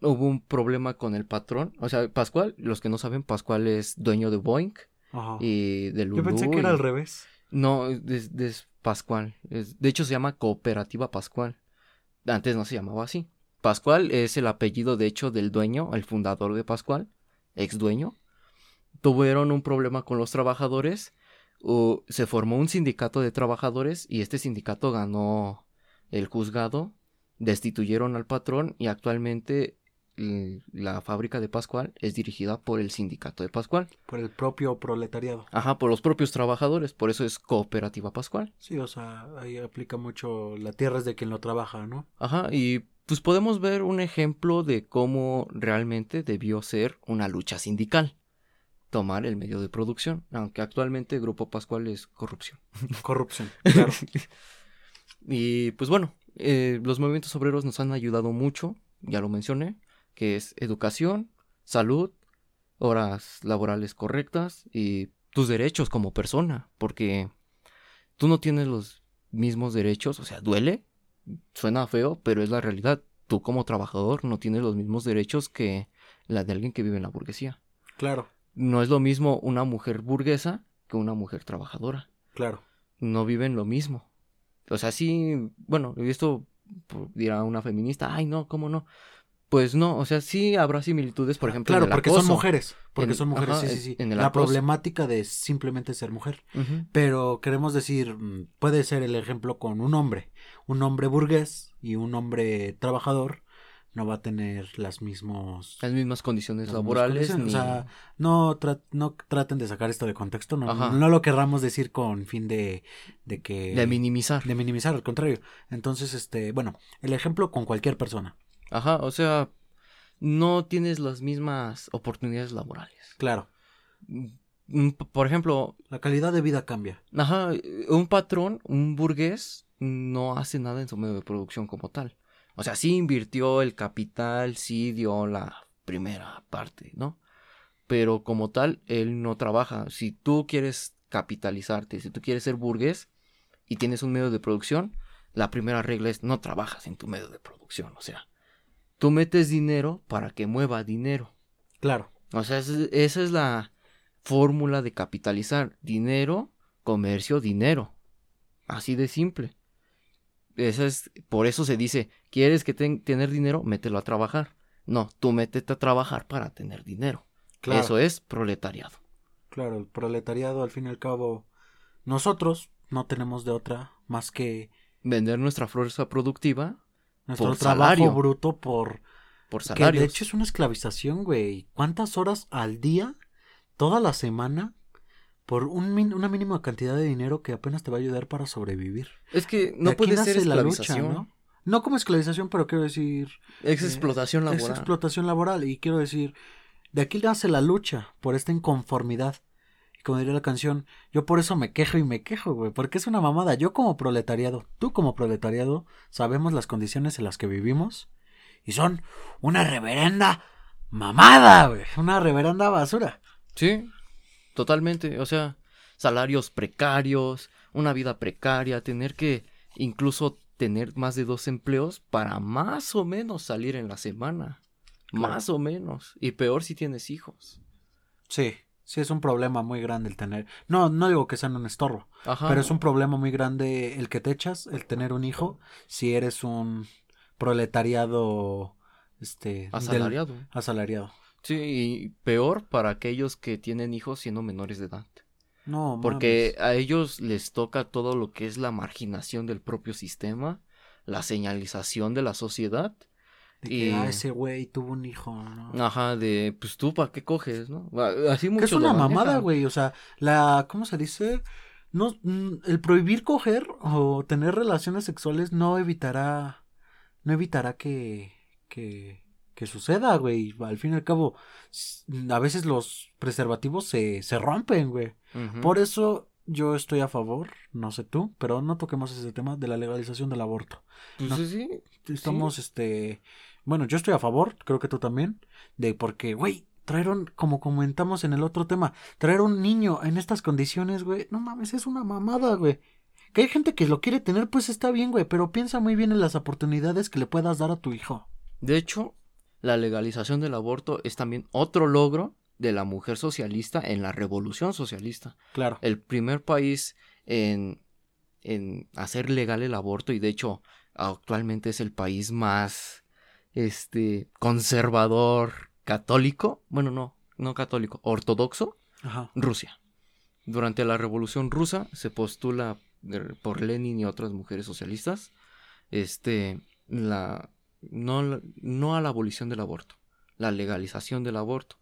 Hubo 0.00 0.26
un 0.26 0.40
problema 0.40 0.94
con 0.94 1.14
el 1.14 1.26
patrón. 1.26 1.74
O 1.78 1.88
sea, 1.90 2.08
Pascual, 2.08 2.54
los 2.58 2.80
que 2.80 2.88
no 2.88 2.96
saben, 2.98 3.22
Pascual 3.22 3.66
es 3.66 3.94
dueño 4.02 4.30
de 4.30 4.38
Boeing 4.38 4.72
Ajá. 5.12 5.36
y 5.40 5.90
de 5.90 6.04
Lulú. 6.06 6.16
Yo 6.16 6.24
pensé 6.24 6.50
que 6.50 6.58
era 6.58 6.70
y- 6.70 6.72
al 6.72 6.78
revés. 6.78 7.26
No, 7.50 7.88
es, 7.88 8.30
es 8.38 8.68
Pascual. 8.86 9.34
De 9.42 9.88
hecho, 9.88 10.04
se 10.04 10.12
llama 10.12 10.36
Cooperativa 10.36 11.10
Pascual. 11.10 11.56
Antes 12.24 12.54
no 12.54 12.64
se 12.64 12.76
llamaba 12.76 13.02
así. 13.02 13.28
Pascual 13.60 14.12
es 14.12 14.36
el 14.36 14.46
apellido, 14.46 14.96
de 14.96 15.06
hecho, 15.06 15.32
del 15.32 15.50
dueño, 15.50 15.90
el 15.92 16.04
fundador 16.04 16.54
de 16.54 16.62
Pascual, 16.62 17.08
ex 17.56 17.78
dueño. 17.78 18.16
Tuvieron 19.00 19.50
un 19.50 19.62
problema 19.62 20.04
con 20.04 20.18
los 20.18 20.30
trabajadores. 20.30 21.14
se 22.08 22.26
formó 22.28 22.58
un 22.58 22.68
sindicato 22.68 23.20
de 23.20 23.32
trabajadores 23.32 24.06
y 24.08 24.20
este 24.20 24.38
sindicato 24.38 24.92
ganó 24.92 25.66
el 26.12 26.28
juzgado. 26.28 26.94
Destituyeron 27.40 28.14
al 28.14 28.24
patrón 28.24 28.76
y 28.78 28.86
actualmente 28.86 29.80
la 30.16 31.00
fábrica 31.02 31.40
de 31.40 31.48
Pascual 31.48 31.92
es 31.96 32.14
dirigida 32.14 32.58
por 32.58 32.80
el 32.80 32.90
sindicato 32.90 33.42
de 33.42 33.48
Pascual. 33.48 33.88
Por 34.06 34.18
el 34.18 34.30
propio 34.30 34.78
proletariado. 34.78 35.46
Ajá, 35.52 35.78
por 35.78 35.90
los 35.90 36.00
propios 36.00 36.32
trabajadores. 36.32 36.92
Por 36.92 37.10
eso 37.10 37.24
es 37.24 37.38
Cooperativa 37.38 38.12
Pascual. 38.12 38.54
Sí, 38.58 38.78
o 38.78 38.86
sea, 38.86 39.26
ahí 39.38 39.58
aplica 39.58 39.96
mucho 39.96 40.56
la 40.56 40.72
tierra 40.72 40.98
es 40.98 41.04
de 41.04 41.14
quien 41.14 41.30
lo 41.30 41.38
trabaja, 41.40 41.86
¿no? 41.86 42.06
Ajá, 42.18 42.48
y 42.50 42.80
pues 43.06 43.20
podemos 43.20 43.60
ver 43.60 43.82
un 43.82 44.00
ejemplo 44.00 44.62
de 44.62 44.86
cómo 44.86 45.46
realmente 45.50 46.22
debió 46.22 46.62
ser 46.62 46.98
una 47.06 47.28
lucha 47.28 47.58
sindical. 47.58 48.16
Tomar 48.90 49.26
el 49.26 49.36
medio 49.36 49.60
de 49.60 49.68
producción, 49.68 50.24
aunque 50.32 50.62
actualmente 50.62 51.18
Grupo 51.18 51.50
Pascual 51.50 51.88
es 51.88 52.06
corrupción. 52.06 52.58
Corrupción, 53.02 53.50
claro. 53.62 53.92
Y 55.28 55.72
pues 55.72 55.90
bueno, 55.90 56.14
eh, 56.36 56.80
los 56.84 57.00
movimientos 57.00 57.34
obreros 57.34 57.64
nos 57.64 57.80
han 57.80 57.92
ayudado 57.92 58.32
mucho, 58.32 58.76
ya 59.00 59.20
lo 59.20 59.28
mencioné, 59.28 59.76
que 60.16 60.34
es 60.34 60.54
educación, 60.56 61.30
salud, 61.62 62.10
horas 62.78 63.38
laborales 63.44 63.94
correctas 63.94 64.68
y 64.72 65.10
tus 65.30 65.46
derechos 65.46 65.90
como 65.90 66.12
persona, 66.12 66.68
porque 66.78 67.30
tú 68.16 68.26
no 68.26 68.40
tienes 68.40 68.66
los 68.66 69.02
mismos 69.30 69.74
derechos, 69.74 70.18
o 70.18 70.24
sea, 70.24 70.40
duele, 70.40 70.84
suena 71.54 71.86
feo, 71.86 72.18
pero 72.24 72.42
es 72.42 72.50
la 72.50 72.60
realidad. 72.60 73.02
Tú 73.26 73.42
como 73.42 73.64
trabajador 73.64 74.24
no 74.24 74.38
tienes 74.38 74.62
los 74.62 74.74
mismos 74.74 75.04
derechos 75.04 75.48
que 75.48 75.88
la 76.26 76.44
de 76.44 76.52
alguien 76.52 76.72
que 76.72 76.82
vive 76.82 76.96
en 76.96 77.02
la 77.02 77.08
burguesía. 77.10 77.60
claro, 77.96 78.28
No 78.54 78.82
es 78.82 78.88
lo 78.88 78.98
mismo 78.98 79.38
una 79.40 79.64
mujer 79.64 80.00
burguesa 80.00 80.64
que 80.88 80.96
una 80.96 81.12
mujer 81.12 81.44
trabajadora 81.44 82.08
claro. 82.32 82.62
no 83.00 83.26
viven 83.26 83.54
lo 83.54 83.66
mismo. 83.66 84.10
O 84.70 84.78
sea, 84.78 84.92
sí, 84.92 85.50
bueno, 85.58 85.94
esto 85.98 86.46
pues, 86.86 87.10
dirá 87.14 87.44
una 87.44 87.60
feminista, 87.62 88.14
ay, 88.14 88.24
no, 88.24 88.48
¿cómo 88.48 88.68
no? 88.68 88.86
Pues 89.48 89.76
no, 89.76 89.96
o 89.96 90.04
sea, 90.04 90.20
sí 90.20 90.56
habrá 90.56 90.82
similitudes, 90.82 91.38
por 91.38 91.50
ejemplo, 91.50 91.72
Claro, 91.72 91.84
en 91.86 91.92
el 91.92 91.96
porque 91.96 92.10
son 92.10 92.26
mujeres. 92.26 92.74
Porque 92.92 93.12
En- 93.12 93.16
son 93.16 93.28
mujeres, 93.28 93.56
ajá, 93.56 93.66
sí, 93.68 93.76
sí, 93.76 93.80
sí. 93.80 93.96
en 94.00 94.16
La 94.16 94.26
acoso. 94.26 94.46
problemática 94.46 95.06
de 95.06 95.22
simplemente 95.24 95.94
ser 95.94 96.10
mujer. 96.10 96.42
Pero 96.92 97.40
queremos 97.40 97.72
decir, 97.72 98.14
mm, 98.14 98.48
puede 98.58 98.82
ser 98.82 99.02
el 99.04 99.14
ejemplo 99.14 99.58
con 99.58 99.80
un 99.80 99.94
hombre. 99.94 100.30
Un 100.66 100.82
hombre 100.82 101.06
burgués 101.06 101.72
y 101.80 101.94
un 101.94 102.14
hombre 102.16 102.72
trabajador 102.78 103.42
no 103.94 104.04
va 104.04 104.14
a 104.14 104.20
tener 104.22 104.78
las 104.78 105.00
mismos 105.00 105.78
Las 105.80 105.92
mismas 105.92 106.22
condiciones 106.22 106.66
las 106.66 106.74
mismas 106.74 106.84
laborales. 106.84 107.30
condiciones. 107.30 107.46
ni- 107.46 107.58
O 107.60 107.62
sea, 107.64 107.86
no, 108.18 108.58
tra- 108.60 108.80
no 108.90 109.16
traten 109.28 109.58
de 109.58 109.68
sacar 109.68 109.90
esto 109.90 110.06
de 110.06 110.12
contexto. 110.14 110.56
No, 110.56 110.90
no 110.90 111.08
lo 111.08 111.22
querramos 111.22 111.62
decir 111.62 111.92
con 111.92 112.26
fin 112.26 112.48
de, 112.48 112.82
de 113.24 113.40
que... 113.40 113.74
de 113.76 113.86
minimizar. 113.86 114.42
de 114.44 114.54
minimizar, 114.54 114.94
al 114.94 115.02
contrario. 115.04 115.38
Entonces, 115.70 116.14
este, 116.14 116.50
bueno, 116.52 116.78
el 117.00 117.12
ejemplo 117.12 117.50
con 117.52 117.64
cualquier 117.64 117.96
persona. 117.96 118.36
Ajá, 118.70 118.96
o 118.96 119.10
sea, 119.10 119.50
no 120.20 120.64
tienes 120.66 120.98
las 120.98 121.20
mismas 121.20 121.88
oportunidades 121.92 122.52
laborales. 122.52 123.14
Claro, 123.18 123.48
Mm, 124.68 124.90
Por 125.12 125.26
ejemplo, 125.26 125.76
la 125.90 126.00
calidad 126.00 126.32
de 126.32 126.40
vida 126.40 126.64
cambia. 126.64 127.00
Ajá, 127.16 127.52
un 127.88 128.08
patrón, 128.08 128.60
un 128.64 128.96
burgués, 128.96 129.66
no 129.78 130.36
hace 130.36 130.58
nada 130.58 130.80
en 130.80 130.88
su 130.88 130.96
medio 130.96 131.14
de 131.14 131.22
producción 131.22 131.66
como 131.66 131.88
tal. 131.88 132.16
O 132.56 132.64
sea, 132.64 132.74
sí 132.74 132.96
invirtió 132.96 133.62
el 133.62 133.74
capital, 133.74 134.56
sí 134.56 134.92
dio 134.92 135.26
la 135.26 135.66
primera 135.84 136.42
parte, 136.50 136.92
¿no? 136.94 137.18
Pero 137.86 138.24
como 138.24 138.50
tal, 138.50 138.80
él 138.86 139.22
no 139.22 139.36
trabaja. 139.36 139.88
Si 139.88 140.10
tú 140.10 140.46
quieres 140.48 140.96
capitalizarte, 141.10 142.00
si 142.00 142.10
tú 142.10 142.20
quieres 142.20 142.42
ser 142.42 142.56
burgués 142.56 143.08
y 143.66 143.76
tienes 143.76 144.02
un 144.02 144.12
medio 144.12 144.30
de 144.30 144.40
producción, 144.40 144.96
la 145.32 145.50
primera 145.50 145.82
regla 145.82 146.08
es 146.08 146.24
no 146.24 146.40
trabajas 146.40 146.86
en 146.86 146.96
tu 146.96 147.06
medio 147.06 147.28
de 147.28 147.38
producción. 147.38 147.92
O 147.96 148.00
sea, 148.00 148.26
tú 148.98 149.10
metes 149.10 149.48
dinero 149.48 150.02
para 150.08 150.30
que 150.30 150.46
mueva 150.46 150.84
dinero. 150.84 151.34
Claro, 151.80 152.10
O 152.32 152.42
sea, 152.42 152.58
es- 152.58 152.68
esa 152.92 153.22
es 153.22 153.30
la 153.30 153.72
fórmula 154.24 154.82
de 154.82 154.92
capitalizar. 154.92 155.78
Dinero, 155.80 156.52
comercio, 156.82 157.40
dinero. 157.40 157.94
Así 158.66 158.96
de 158.96 159.06
simple. 159.08 159.56
Esa 160.56 160.86
es, 160.86 161.10
por 161.28 161.46
eso 161.46 161.64
se 161.64 161.76
dice, 161.76 162.10
¿quieres 162.30 162.64
que 162.64 162.74
ten- 162.74 163.02
tener 163.02 163.30
dinero? 163.30 163.62
Mételo 163.62 163.98
a 163.98 164.02
trabajar. 164.02 164.56
No, 164.86 165.08
tú 165.20 165.32
métete 165.32 165.72
a 165.74 165.78
trabajar 165.78 166.26
para 166.26 166.50
tener 166.50 166.82
dinero. 166.84 167.26
claro. 167.60 167.80
Eso 167.80 167.98
es 167.98 168.20
proletariado. 168.20 168.96
Claro, 169.48 169.76
el 169.78 169.86
proletariado, 169.86 170.62
al 170.62 170.70
fin 170.70 170.86
y 170.86 170.88
al 170.88 170.98
cabo, 170.98 171.46
nosotros 172.04 172.70
no 172.90 173.06
tenemos 173.06 173.44
de 173.44 173.50
otra 173.52 173.92
más 174.06 174.30
que 174.30 174.70
Vender 175.02 175.38
nuestra 175.38 175.66
fuerza 175.68 176.08
productiva 176.08 176.84
nuestro 177.26 177.48
Por 177.48 177.56
trabajo 177.58 177.80
salario. 177.94 178.12
bruto 178.12 178.58
por... 178.58 179.00
por 179.48 179.62
Que 179.62 179.68
salarios. 179.68 180.00
de 180.00 180.06
hecho 180.06 180.24
es 180.24 180.34
una 180.34 180.44
esclavización, 180.44 181.24
güey. 181.24 181.68
¿Cuántas 181.74 182.16
horas 182.16 182.46
al 182.50 182.80
día, 182.80 183.14
toda 183.76 184.00
la 184.00 184.12
semana, 184.12 184.74
por 185.44 185.64
un 185.64 185.94
min- 185.94 186.14
una 186.14 186.28
mínima 186.28 186.62
cantidad 186.62 186.96
de 186.96 187.04
dinero 187.04 187.42
que 187.42 187.52
apenas 187.52 187.82
te 187.82 187.90
va 187.90 187.98
a 187.98 188.00
ayudar 188.00 188.26
para 188.28 188.46
sobrevivir? 188.46 189.08
Es 189.32 189.46
que 189.46 189.72
De 189.72 189.76
no 189.78 189.90
aquí 189.90 189.98
puede 189.98 190.16
ser 190.24 190.44
la 190.46 190.56
lucha, 190.56 190.82
esclavización. 190.82 191.12
¿no? 191.14 191.36
No 191.64 191.82
como 191.82 191.96
esclavización, 191.96 192.48
pero 192.48 192.66
quiero 192.66 192.84
decir... 192.84 193.28
Es 193.62 193.82
Eh, 193.82 193.86
explotación 193.86 194.44
Es 194.44 194.50
laboral. 194.52 194.70
explotación 194.76 195.26
laboral 195.26 195.64
y 195.64 195.78
quiero 195.78 195.98
decir, 195.98 196.34
de 196.92 197.02
aquí 197.02 197.18
nace 197.18 197.48
la 197.48 197.60
lucha 197.60 198.14
por 198.20 198.34
esta 198.36 198.52
inconformidad. 198.52 199.36
Como 200.06 200.20
diría 200.20 200.34
la 200.34 200.40
canción, 200.40 200.86
yo 201.10 201.26
por 201.26 201.40
eso 201.40 201.56
me 201.56 201.72
quejo 201.72 201.98
y 201.98 202.04
me 202.04 202.22
quejo, 202.22 202.54
güey, 202.54 202.70
porque 202.70 202.98
es 202.98 203.08
una 203.08 203.20
mamada. 203.20 203.54
Yo 203.54 203.72
como 203.72 203.96
proletariado, 203.96 204.64
tú 204.78 204.92
como 204.92 205.16
proletariado, 205.16 205.84
sabemos 206.10 206.52
las 206.52 206.68
condiciones 206.68 207.18
en 207.18 207.24
las 207.24 207.38
que 207.38 207.48
vivimos 207.48 208.08
y 208.64 208.70
son 208.70 209.02
una 209.40 209.64
reverenda 209.64 210.44
mamada, 210.90 211.66
güey, 211.66 211.82
una 211.96 212.20
reverenda 212.20 212.68
basura. 212.68 213.20
Sí, 213.56 213.90
totalmente, 214.54 215.18
o 215.18 215.26
sea, 215.26 215.56
salarios 215.96 216.52
precarios, 216.52 217.50
una 217.72 217.92
vida 217.92 218.20
precaria, 218.20 218.84
tener 218.84 219.16
que 219.16 219.44
incluso 219.74 220.38
tener 220.56 220.96
más 220.96 221.16
de 221.16 221.24
dos 221.24 221.48
empleos 221.48 221.98
para 221.98 222.38
más 222.38 222.94
o 222.94 223.04
menos 223.04 223.42
salir 223.42 223.74
en 223.74 223.88
la 223.88 223.96
semana. 223.96 224.62
Más 225.10 225.48
o 225.48 225.58
menos. 225.58 226.14
Y 226.20 226.32
peor 226.32 226.62
si 226.62 226.76
tienes 226.76 227.10
hijos. 227.10 227.60
Sí, 228.28 228.54
sí 228.86 229.02
es 229.02 229.10
un 229.10 229.20
problema 229.20 229.62
muy 229.62 229.82
grande 229.82 230.08
el 230.08 230.16
tener. 230.16 230.46
No, 230.68 230.88
no 230.88 231.08
digo 231.08 231.26
que 231.26 231.36
sea 231.36 231.50
un 231.50 231.66
estorbo, 231.66 232.08
Ajá. 232.24 232.48
pero 232.48 232.62
es 232.62 232.70
un 232.70 232.78
problema 232.78 233.18
muy 233.18 233.30
grande 233.30 233.98
el 233.98 234.08
que 234.08 234.22
te 234.22 234.30
echas, 234.30 234.66
el 234.68 234.86
tener 234.86 235.12
un 235.12 235.24
hijo, 235.24 235.60
si 235.88 236.14
eres 236.14 236.42
un 236.44 236.86
proletariado, 237.38 238.76
este, 239.20 239.48
del- 239.50 239.70
asalariado. 239.74 240.34
asalariado. 240.52 241.12
Sí, 241.42 241.54
y 241.54 242.08
peor 242.24 242.64
para 242.68 242.90
aquellos 242.90 243.36
que 243.36 243.58
tienen 243.58 243.94
hijos 243.94 244.20
siendo 244.20 244.42
menores 244.42 244.78
de 244.78 244.86
edad. 244.86 245.06
No, 245.64 245.98
Porque 246.00 246.54
mames. 246.56 246.60
a 246.60 246.74
ellos 246.74 247.20
les 247.20 247.52
toca 247.52 247.84
todo 247.84 248.14
lo 248.16 248.32
que 248.32 248.46
es 248.46 248.56
la 248.58 248.70
marginación 248.70 249.46
del 249.46 249.60
propio 249.60 249.94
sistema, 249.94 250.60
la 251.04 251.22
señalización 251.22 252.14
de 252.14 252.22
la 252.22 252.34
sociedad. 252.34 252.96
De 253.62 253.68
que, 253.68 253.74
y- 253.88 253.90
ah, 253.90 254.06
ese 254.08 254.30
güey 254.30 254.66
tuvo 254.66 254.92
un 254.92 255.04
hijo, 255.04 255.34
¿no? 255.34 255.84
Ajá, 255.84 256.16
de 256.16 256.56
pues 256.60 256.76
tú 256.76 256.92
para 256.94 257.10
qué 257.12 257.24
coges, 257.24 257.68
¿no? 257.70 257.88
Así 258.30 258.46
Que 258.48 258.50
muchos 258.52 258.70
es 258.72 258.76
una 258.76 258.92
mamada, 258.92 259.38
güey. 259.38 259.64
O 259.64 259.70
sea, 259.70 259.92
la. 260.18 260.66
¿Cómo 260.68 260.84
se 260.84 260.96
dice? 260.98 261.42
No, 261.92 262.14
mm, 262.22 262.54
el 262.66 262.80
prohibir 262.80 263.22
coger 263.22 263.66
o 263.80 264.24
tener 264.26 264.54
relaciones 264.54 265.04
sexuales 265.04 265.52
no 265.52 265.78
evitará. 265.78 266.64
No 267.22 267.32
evitará 267.32 267.76
que. 267.76 268.32
que. 268.68 269.24
que 269.54 269.66
suceda, 269.66 270.14
güey. 270.16 270.54
Al 270.60 270.76
fin 270.76 270.92
y 270.92 270.96
al 270.96 271.04
cabo, 271.04 271.34
a 272.30 272.38
veces 272.38 272.66
los 272.66 273.10
preservativos 273.18 273.86
se, 273.86 274.22
se 274.22 274.38
rompen, 274.38 274.90
güey. 274.90 275.14
Por 275.62 275.78
eso 275.78 276.28
yo 276.46 276.74
estoy 276.74 277.00
a 277.00 277.08
favor, 277.08 277.50
no 277.72 277.92
sé 277.92 278.04
tú, 278.04 278.34
pero 278.38 278.62
no 278.62 278.76
toquemos 278.76 279.16
ese 279.16 279.32
tema 279.32 279.56
de 279.56 279.68
la 279.68 279.76
legalización 279.76 280.30
del 280.30 280.40
aborto. 280.40 280.82
Pues 281.18 281.30
no. 281.30 281.36
sí, 281.36 281.46
sí. 281.46 281.68
Estamos, 282.12 282.58
este, 282.58 283.22
bueno, 283.64 283.84
yo 283.86 283.96
estoy 283.96 284.14
a 284.14 284.18
favor, 284.18 284.56
creo 284.64 284.78
que 284.78 284.88
tú 284.88 284.98
también, 284.98 285.40
de 285.76 285.94
porque, 285.94 286.34
güey, 286.34 286.66
traer 286.84 287.08
como 287.34 287.60
comentamos 287.60 288.24
en 288.24 288.32
el 288.32 288.42
otro 288.42 288.66
tema, 288.66 288.94
traer 289.18 289.40
un 289.40 289.60
niño 289.60 290.00
en 290.02 290.16
estas 290.16 290.40
condiciones, 290.40 291.02
güey, 291.02 291.26
no 291.30 291.40
mames, 291.40 291.74
es 291.74 291.86
una 291.86 292.04
mamada, 292.04 292.54
güey. 292.54 292.80
Que 293.32 293.42
hay 293.42 293.48
gente 293.48 293.74
que 293.74 293.86
lo 293.86 294.00
quiere 294.00 294.20
tener, 294.20 294.48
pues 294.48 294.68
está 294.68 294.90
bien, 294.90 295.10
güey, 295.10 295.24
pero 295.26 295.52
piensa 295.52 295.80
muy 295.80 295.96
bien 295.96 296.12
en 296.12 296.20
las 296.20 296.36
oportunidades 296.36 297.10
que 297.10 297.18
le 297.18 297.26
puedas 297.26 297.58
dar 297.58 297.70
a 297.70 297.80
tu 297.80 297.92
hijo. 297.92 298.28
De 298.60 298.76
hecho, 298.76 299.14
la 299.60 299.76
legalización 299.76 300.40
del 300.40 300.54
aborto 300.54 301.00
es 301.04 301.16
también 301.16 301.46
otro 301.50 301.86
logro 301.86 302.34
de 302.58 302.72
la 302.72 302.84
mujer 302.84 303.16
socialista 303.18 303.80
en 303.84 304.02
la 304.02 304.12
revolución 304.12 304.72
socialista. 304.72 305.36
Claro. 305.52 305.78
El 305.82 306.00
primer 306.00 306.42
país 306.42 306.96
en, 307.26 307.80
en 308.42 308.88
hacer 308.96 309.30
legal 309.30 309.62
el 309.62 309.74
aborto 309.74 310.12
y 310.12 310.18
de 310.18 310.28
hecho 310.28 310.62
actualmente 310.94 311.70
es 311.70 311.80
el 311.80 311.92
país 311.92 312.32
más 312.32 313.04
este 313.52 314.28
conservador 314.38 315.70
católico, 315.84 316.62
bueno, 316.68 316.90
no, 316.90 317.16
no 317.36 317.54
católico, 317.54 318.00
ortodoxo, 318.02 318.78
Ajá. 319.02 319.30
Rusia. 319.34 319.78
Durante 320.44 320.84
la 320.84 320.96
Revolución 320.96 321.50
Rusa 321.50 321.88
se 321.92 322.10
postula 322.10 322.78
de- 323.02 323.20
por 323.42 323.60
Lenin 323.62 323.98
y 324.00 324.04
otras 324.04 324.32
mujeres 324.32 324.66
socialistas 324.66 325.32
este 325.90 326.60
la 326.88 327.50
no, 327.82 328.40
no 328.56 328.96
a 328.96 329.00
la 329.00 329.10
abolición 329.10 329.48
del 329.48 329.60
aborto, 329.60 329.96
la 330.38 330.50
legalización 330.50 331.22
del 331.22 331.36
aborto. 331.36 331.76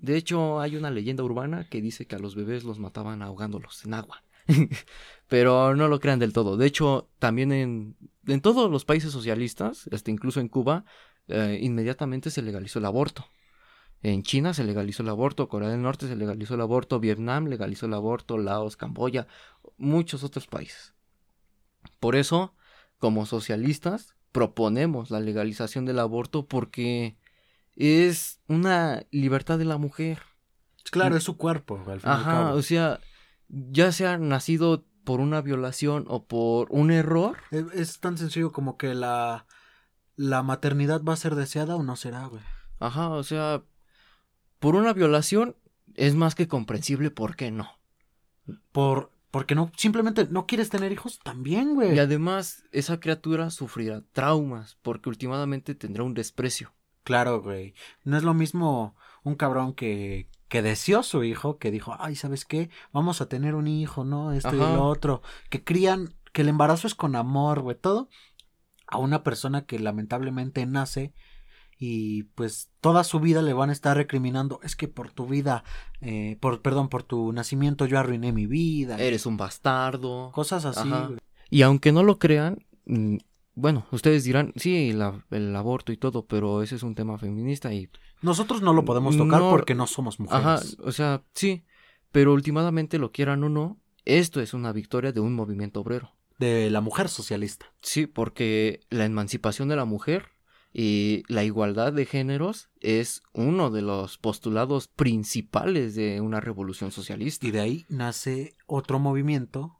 De 0.00 0.16
hecho, 0.16 0.60
hay 0.60 0.76
una 0.76 0.90
leyenda 0.90 1.22
urbana 1.22 1.68
que 1.68 1.82
dice 1.82 2.06
que 2.06 2.16
a 2.16 2.18
los 2.18 2.34
bebés 2.34 2.64
los 2.64 2.78
mataban 2.78 3.20
ahogándolos 3.20 3.84
en 3.84 3.92
agua. 3.92 4.24
Pero 5.28 5.76
no 5.76 5.88
lo 5.88 6.00
crean 6.00 6.18
del 6.18 6.32
todo. 6.32 6.56
De 6.56 6.66
hecho, 6.66 7.10
también 7.18 7.52
en, 7.52 7.96
en 8.26 8.40
todos 8.40 8.70
los 8.70 8.86
países 8.86 9.12
socialistas, 9.12 9.90
hasta 9.92 10.10
incluso 10.10 10.40
en 10.40 10.48
Cuba, 10.48 10.86
eh, 11.28 11.58
inmediatamente 11.60 12.30
se 12.30 12.40
legalizó 12.40 12.78
el 12.78 12.86
aborto. 12.86 13.26
En 14.02 14.22
China 14.22 14.54
se 14.54 14.64
legalizó 14.64 15.02
el 15.02 15.10
aborto, 15.10 15.50
Corea 15.50 15.68
del 15.68 15.82
Norte 15.82 16.08
se 16.08 16.16
legalizó 16.16 16.54
el 16.54 16.62
aborto, 16.62 16.98
Vietnam 16.98 17.48
legalizó 17.48 17.84
el 17.84 17.92
aborto, 17.92 18.38
Laos, 18.38 18.78
Camboya, 18.78 19.26
muchos 19.76 20.24
otros 20.24 20.46
países. 20.46 20.94
Por 21.98 22.16
eso, 22.16 22.54
como 22.98 23.26
socialistas, 23.26 24.16
proponemos 24.32 25.10
la 25.10 25.20
legalización 25.20 25.84
del 25.84 25.98
aborto 25.98 26.46
porque 26.46 27.18
es 27.80 28.40
una 28.48 29.04
libertad 29.10 29.58
de 29.58 29.64
la 29.64 29.78
mujer. 29.78 30.20
Claro, 30.90 31.16
es 31.16 31.24
su 31.24 31.36
cuerpo, 31.36 31.76
al 31.86 32.00
fin 32.00 32.10
y 32.10 32.12
al 32.12 32.20
Ajá, 32.20 32.30
cabo. 32.44 32.56
o 32.58 32.62
sea, 32.62 33.00
ya 33.48 33.92
sea 33.92 34.18
nacido 34.18 34.84
por 35.04 35.20
una 35.20 35.40
violación 35.40 36.04
o 36.08 36.24
por 36.26 36.68
un 36.70 36.90
error, 36.90 37.38
Es, 37.50 37.64
es 37.74 38.00
tan 38.00 38.18
sencillo 38.18 38.52
como 38.52 38.76
que 38.76 38.94
la, 38.94 39.46
la 40.16 40.42
maternidad 40.42 41.02
va 41.02 41.12
a 41.14 41.16
ser 41.16 41.34
deseada 41.36 41.76
o 41.76 41.82
no 41.82 41.96
será, 41.96 42.26
güey. 42.26 42.42
ajá, 42.78 43.08
o 43.10 43.22
sea, 43.22 43.62
por 44.58 44.74
una 44.76 44.92
violación 44.92 45.56
es 45.94 46.14
más 46.14 46.34
que 46.34 46.48
comprensible, 46.48 47.10
¿por 47.10 47.34
qué 47.36 47.50
no? 47.50 47.70
Por, 48.72 49.10
porque 49.30 49.54
no, 49.54 49.70
simplemente 49.76 50.26
no 50.30 50.46
quieres 50.46 50.70
tener 50.70 50.92
hijos 50.92 51.18
también, 51.20 51.74
güey. 51.74 51.94
Y 51.94 51.98
además, 51.98 52.64
esa 52.72 53.00
criatura 53.00 53.50
sufrirá 53.50 54.02
traumas 54.12 54.76
porque 54.82 55.08
últimamente 55.08 55.74
tendrá 55.74 56.02
un 56.04 56.14
desprecio. 56.14 56.72
Claro, 57.04 57.42
güey. 57.42 57.74
No 58.04 58.16
es 58.16 58.22
lo 58.22 58.34
mismo 58.34 58.96
un 59.22 59.34
cabrón 59.34 59.74
que, 59.74 60.28
que 60.48 60.62
deseó 60.62 61.02
su 61.02 61.24
hijo, 61.24 61.58
que 61.58 61.70
dijo, 61.70 61.96
ay, 61.98 62.16
¿sabes 62.16 62.44
qué? 62.44 62.70
Vamos 62.92 63.20
a 63.20 63.28
tener 63.28 63.54
un 63.54 63.66
hijo, 63.66 64.04
¿no? 64.04 64.32
Esto 64.32 64.54
y 64.54 64.58
lo 64.58 64.84
otro. 64.84 65.22
Que 65.48 65.62
crían, 65.62 66.14
que 66.32 66.42
el 66.42 66.48
embarazo 66.48 66.86
es 66.86 66.94
con 66.94 67.16
amor, 67.16 67.60
güey, 67.60 67.76
todo. 67.76 68.08
A 68.86 68.98
una 68.98 69.22
persona 69.22 69.66
que 69.66 69.78
lamentablemente 69.78 70.66
nace 70.66 71.14
y 71.82 72.24
pues 72.34 72.70
toda 72.82 73.04
su 73.04 73.20
vida 73.20 73.40
le 73.40 73.54
van 73.54 73.70
a 73.70 73.72
estar 73.72 73.96
recriminando, 73.96 74.60
es 74.62 74.76
que 74.76 74.86
por 74.86 75.10
tu 75.10 75.26
vida, 75.26 75.64
eh, 76.02 76.36
por, 76.38 76.60
perdón, 76.60 76.90
por 76.90 77.04
tu 77.04 77.32
nacimiento 77.32 77.86
yo 77.86 77.98
arruiné 77.98 78.32
mi 78.32 78.44
vida. 78.46 78.98
Eres 78.98 79.24
un 79.24 79.38
bastardo. 79.38 80.30
Cosas 80.32 80.66
así, 80.66 80.92
Ajá. 80.92 81.10
Y 81.48 81.62
aunque 81.62 81.90
no 81.90 82.02
lo 82.02 82.18
crean, 82.18 82.66
mm, 82.84 83.16
bueno, 83.54 83.86
ustedes 83.90 84.24
dirán, 84.24 84.52
sí, 84.56 84.92
la- 84.92 85.24
el 85.30 85.54
aborto 85.56 85.92
y 85.92 85.96
todo, 85.96 86.26
pero 86.26 86.62
ese 86.62 86.76
es 86.76 86.82
un 86.82 86.94
tema 86.94 87.18
feminista 87.18 87.72
y 87.72 87.88
Nosotros 88.22 88.60
no 88.62 88.72
lo 88.72 88.84
podemos 88.84 89.16
tocar 89.16 89.40
No- 89.40 89.50
porque 89.50 89.74
no 89.74 89.86
somos 89.86 90.20
mujeres. 90.20 90.44
Ajá, 90.46 90.60
o 90.84 90.92
sea, 90.92 91.22
sí, 91.34 91.64
pero 92.12 92.32
últimamente 92.32 92.98
lo 92.98 93.12
quieran 93.12 93.42
o 93.44 93.48
no, 93.48 93.78
esto 94.04 94.40
es 94.40 94.52
una 94.54 94.72
victoria 94.72 95.12
de 95.12 95.20
un 95.20 95.34
movimiento 95.34 95.80
obrero. 95.80 96.14
De 96.38 96.70
la 96.70 96.80
mujer 96.80 97.08
socialista. 97.08 97.66
Sí, 97.82 98.06
porque 98.06 98.80
la 98.90 99.04
emancipación 99.04 99.68
de 99.68 99.76
la 99.76 99.84
mujer 99.84 100.26
y 100.72 101.24
la 101.28 101.44
igualdad 101.44 101.92
de 101.92 102.06
géneros 102.06 102.70
es 102.80 103.22
uno 103.34 103.70
de 103.70 103.82
los 103.82 104.18
postulados 104.18 104.88
principales 104.88 105.94
de 105.94 106.20
una 106.20 106.40
revolución 106.40 106.92
socialista. 106.92 107.46
Y 107.46 107.50
de 107.50 107.60
ahí 107.60 107.86
nace 107.88 108.54
otro 108.66 108.98
movimiento 108.98 109.79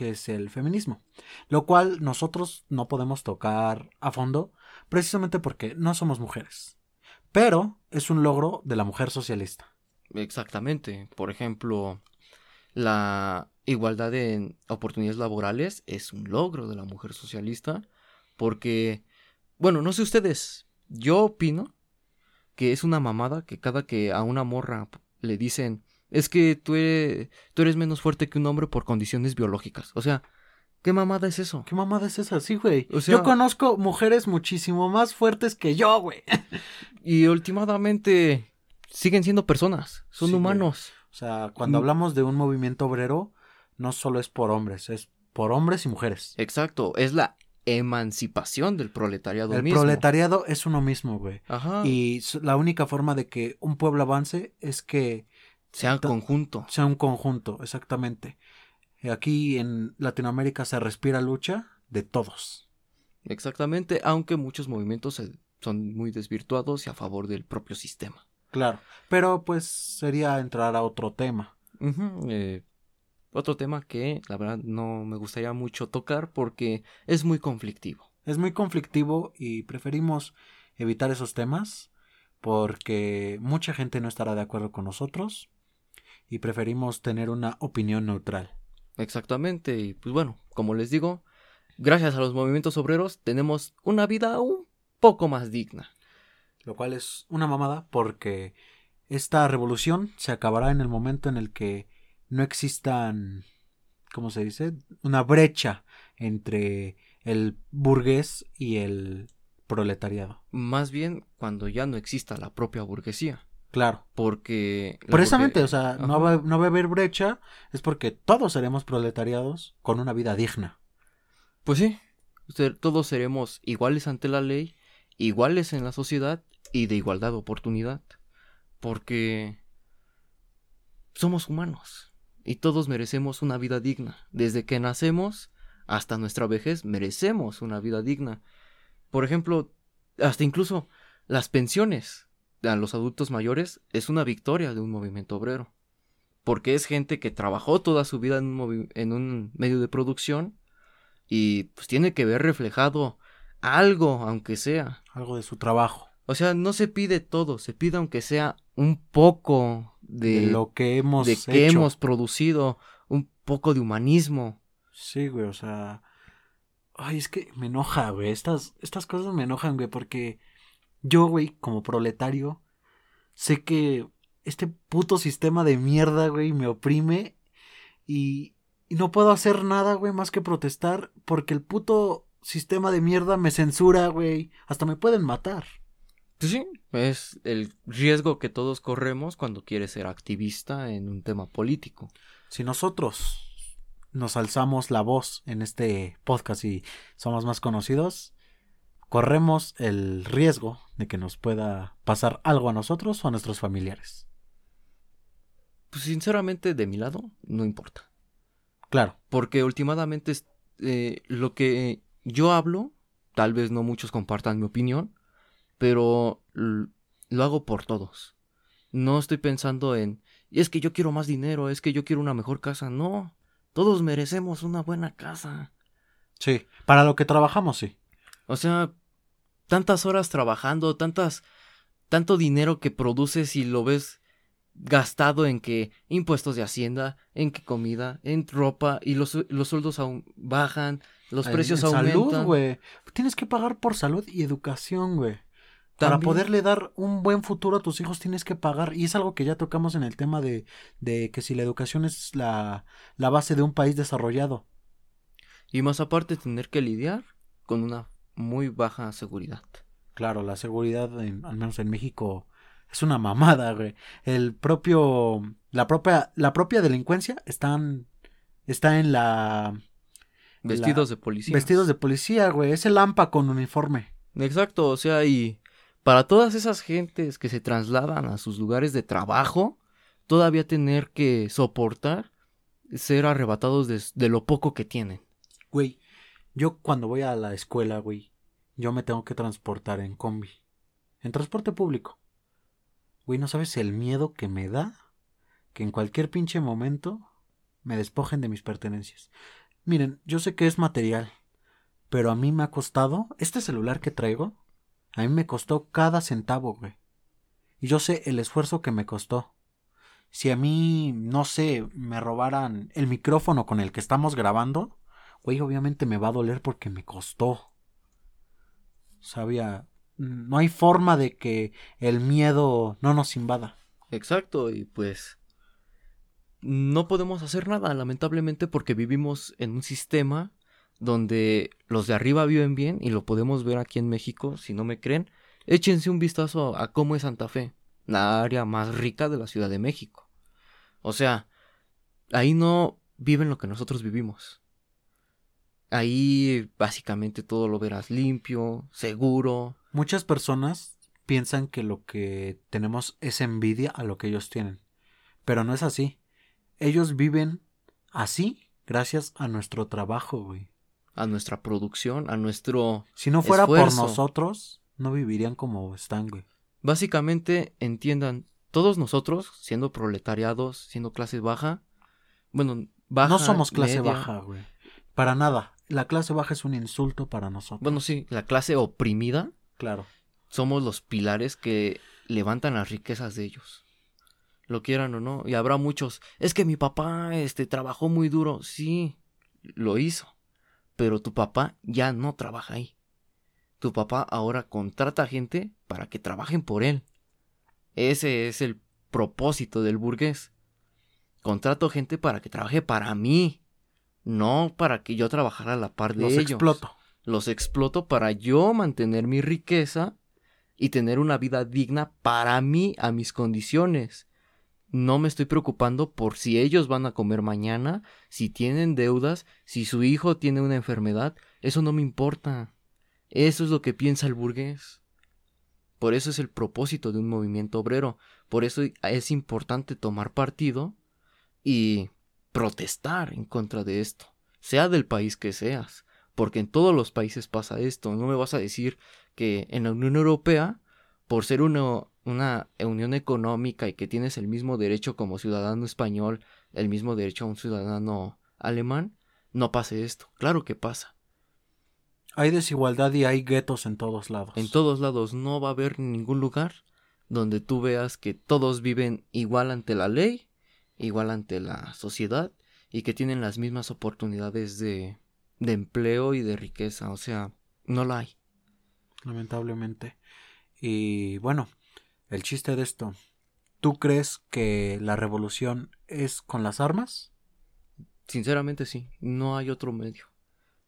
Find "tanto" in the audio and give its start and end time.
232.08-232.36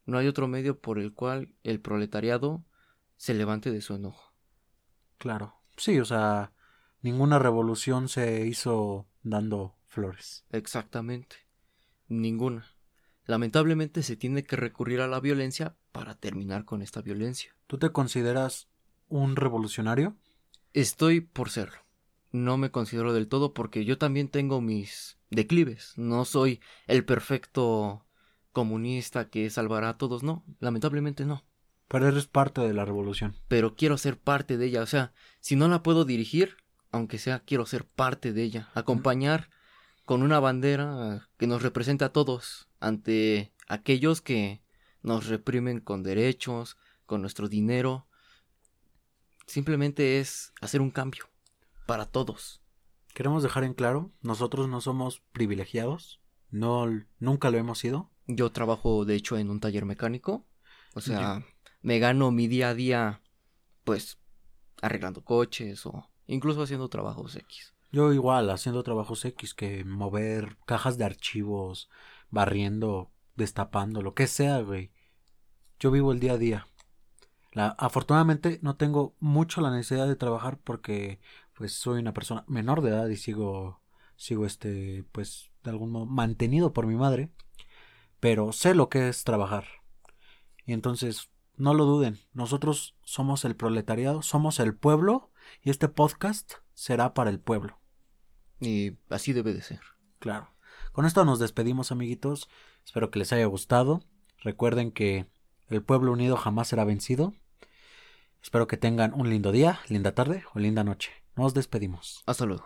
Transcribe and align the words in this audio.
No 0.05 0.17
hay 0.17 0.27
otro 0.27 0.47
medio 0.47 0.79
por 0.79 0.99
el 0.99 1.13
cual 1.13 1.55
el 1.63 1.79
proletariado 1.79 2.63
se 3.15 3.33
levante 3.33 3.71
de 3.71 3.81
su 3.81 3.95
enojo. 3.95 4.33
Claro. 5.17 5.55
Sí, 5.77 5.99
o 5.99 6.05
sea, 6.05 6.53
ninguna 7.01 7.39
revolución 7.39 8.09
se 8.09 8.45
hizo 8.45 9.07
dando 9.23 9.75
flores. 9.93 10.45
Exactamente. 10.51 11.37
Ninguna. 12.07 12.65
Lamentablemente 13.25 14.03
se 14.03 14.17
tiene 14.17 14.43
que 14.43 14.57
recurrir 14.57 14.99
a 14.99 15.07
la 15.07 15.19
violencia 15.19 15.75
para 15.91 16.15
terminar 16.15 16.65
con 16.65 16.81
esta 16.81 17.01
violencia. 17.01 17.55
¿Tú 17.67 17.77
te 17.77 17.91
consideras 17.91 18.67
un 19.07 19.35
revolucionario? 19.35 20.17
Estoy 20.73 21.21
por 21.21 21.49
serlo. 21.49 21.77
No 22.31 22.57
me 22.57 22.71
considero 22.71 23.13
del 23.13 23.27
todo 23.27 23.53
porque 23.53 23.85
yo 23.85 23.97
también 23.97 24.27
tengo 24.27 24.59
mis 24.59 25.17
declives. 25.29 25.93
No 25.95 26.25
soy 26.25 26.59
el 26.87 27.05
perfecto 27.05 28.05
comunista 28.51 29.29
que 29.29 29.49
salvará 29.49 29.89
a 29.89 29.97
todos, 29.97 30.23
no. 30.23 30.43
Lamentablemente 30.59 31.25
no. 31.25 31.45
Pero 31.87 32.07
eres 32.07 32.25
parte 32.25 32.61
de 32.61 32.73
la 32.73 32.85
revolución. 32.85 33.35
Pero 33.47 33.75
quiero 33.75 33.97
ser 33.97 34.19
parte 34.19 34.57
de 34.57 34.65
ella. 34.65 34.81
O 34.81 34.87
sea, 34.87 35.13
si 35.39 35.55
no 35.55 35.67
la 35.67 35.83
puedo 35.83 36.05
dirigir, 36.05 36.57
aunque 36.91 37.19
sea, 37.19 37.39
quiero 37.39 37.65
ser 37.65 37.85
parte 37.85 38.33
de 38.33 38.43
ella. 38.43 38.69
Acompañar 38.73 39.49
con 40.05 40.21
una 40.21 40.39
bandera 40.39 41.29
que 41.37 41.47
nos 41.47 41.61
represente 41.61 42.05
a 42.05 42.11
todos 42.11 42.67
ante 42.79 43.53
aquellos 43.67 44.21
que 44.21 44.61
nos 45.01 45.27
reprimen 45.27 45.79
con 45.79 46.03
derechos, 46.03 46.77
con 47.05 47.21
nuestro 47.21 47.49
dinero. 47.49 48.07
Simplemente 49.45 50.19
es 50.19 50.53
hacer 50.61 50.81
un 50.81 50.91
cambio 50.91 51.29
para 51.85 52.05
todos. 52.05 52.61
Queremos 53.13 53.43
dejar 53.43 53.63
en 53.63 53.73
claro, 53.73 54.11
nosotros 54.21 54.67
no 54.67 54.81
somos 54.81 55.21
privilegiados, 55.31 56.21
no 56.49 56.87
nunca 57.19 57.51
lo 57.51 57.57
hemos 57.57 57.79
sido. 57.79 58.09
Yo 58.25 58.51
trabajo 58.51 59.05
de 59.05 59.15
hecho 59.15 59.37
en 59.37 59.49
un 59.49 59.59
taller 59.59 59.85
mecánico, 59.85 60.45
o 60.93 61.01
sea, 61.01 61.45
me 61.81 61.99
gano 61.99 62.31
mi 62.31 62.47
día 62.47 62.69
a 62.69 62.73
día 62.73 63.21
pues 63.83 64.17
arreglando 64.81 65.23
coches 65.23 65.85
o 65.85 66.09
incluso 66.25 66.63
haciendo 66.63 66.89
trabajos 66.89 67.35
X. 67.35 67.73
Yo 67.93 68.11
igual, 68.11 68.49
haciendo 68.49 68.81
trabajos 68.81 69.23
X 69.23 69.53
que 69.53 69.83
mover 69.85 70.57
cajas 70.65 70.97
de 70.97 71.05
archivos, 71.05 71.91
barriendo, 72.31 73.11
destapando, 73.35 74.01
lo 74.01 74.15
que 74.15 74.25
sea, 74.25 74.61
güey. 74.61 74.91
Yo 75.79 75.91
vivo 75.91 76.11
el 76.11 76.19
día 76.19 76.33
a 76.33 76.37
día. 76.39 76.67
La, 77.51 77.67
afortunadamente 77.67 78.57
no 78.63 78.77
tengo 78.77 79.15
mucho 79.19 79.61
la 79.61 79.69
necesidad 79.69 80.07
de 80.07 80.15
trabajar 80.15 80.57
porque 80.57 81.19
pues 81.53 81.73
soy 81.73 81.99
una 81.99 82.15
persona 82.15 82.43
menor 82.47 82.81
de 82.81 82.89
edad 82.89 83.07
y 83.09 83.15
sigo 83.15 83.83
sigo 84.15 84.47
este 84.47 85.05
pues 85.11 85.51
de 85.63 85.69
algún 85.69 85.91
modo 85.91 86.07
mantenido 86.07 86.73
por 86.73 86.87
mi 86.87 86.95
madre, 86.95 87.29
pero 88.19 88.53
sé 88.53 88.73
lo 88.73 88.89
que 88.89 89.07
es 89.07 89.23
trabajar. 89.23 89.65
Y 90.65 90.73
entonces 90.73 91.29
no 91.57 91.75
lo 91.75 91.85
duden, 91.85 92.19
nosotros 92.33 92.95
somos 93.03 93.45
el 93.45 93.55
proletariado, 93.55 94.23
somos 94.23 94.59
el 94.59 94.75
pueblo 94.75 95.31
y 95.61 95.69
este 95.69 95.89
podcast 95.89 96.53
será 96.73 97.13
para 97.13 97.29
el 97.29 97.39
pueblo. 97.39 97.82
Y 98.59 98.97
así 99.09 99.33
debe 99.33 99.53
de 99.53 99.61
ser. 99.61 99.81
Claro. 100.19 100.49
Con 100.91 101.05
esto 101.05 101.25
nos 101.25 101.39
despedimos, 101.39 101.91
amiguitos. 101.91 102.49
Espero 102.85 103.11
que 103.11 103.19
les 103.19 103.33
haya 103.33 103.45
gustado. 103.45 104.01
Recuerden 104.39 104.91
que 104.91 105.27
el 105.69 105.83
pueblo 105.83 106.11
unido 106.11 106.37
jamás 106.37 106.67
será 106.67 106.83
vencido. 106.85 107.33
Espero 108.41 108.67
que 108.67 108.77
tengan 108.77 109.13
un 109.13 109.29
lindo 109.29 109.51
día, 109.51 109.79
linda 109.87 110.13
tarde 110.13 110.43
o 110.53 110.59
linda 110.59 110.83
noche. 110.83 111.11
Nos 111.35 111.53
despedimos. 111.53 112.23
Hasta 112.25 112.45
luego. 112.45 112.65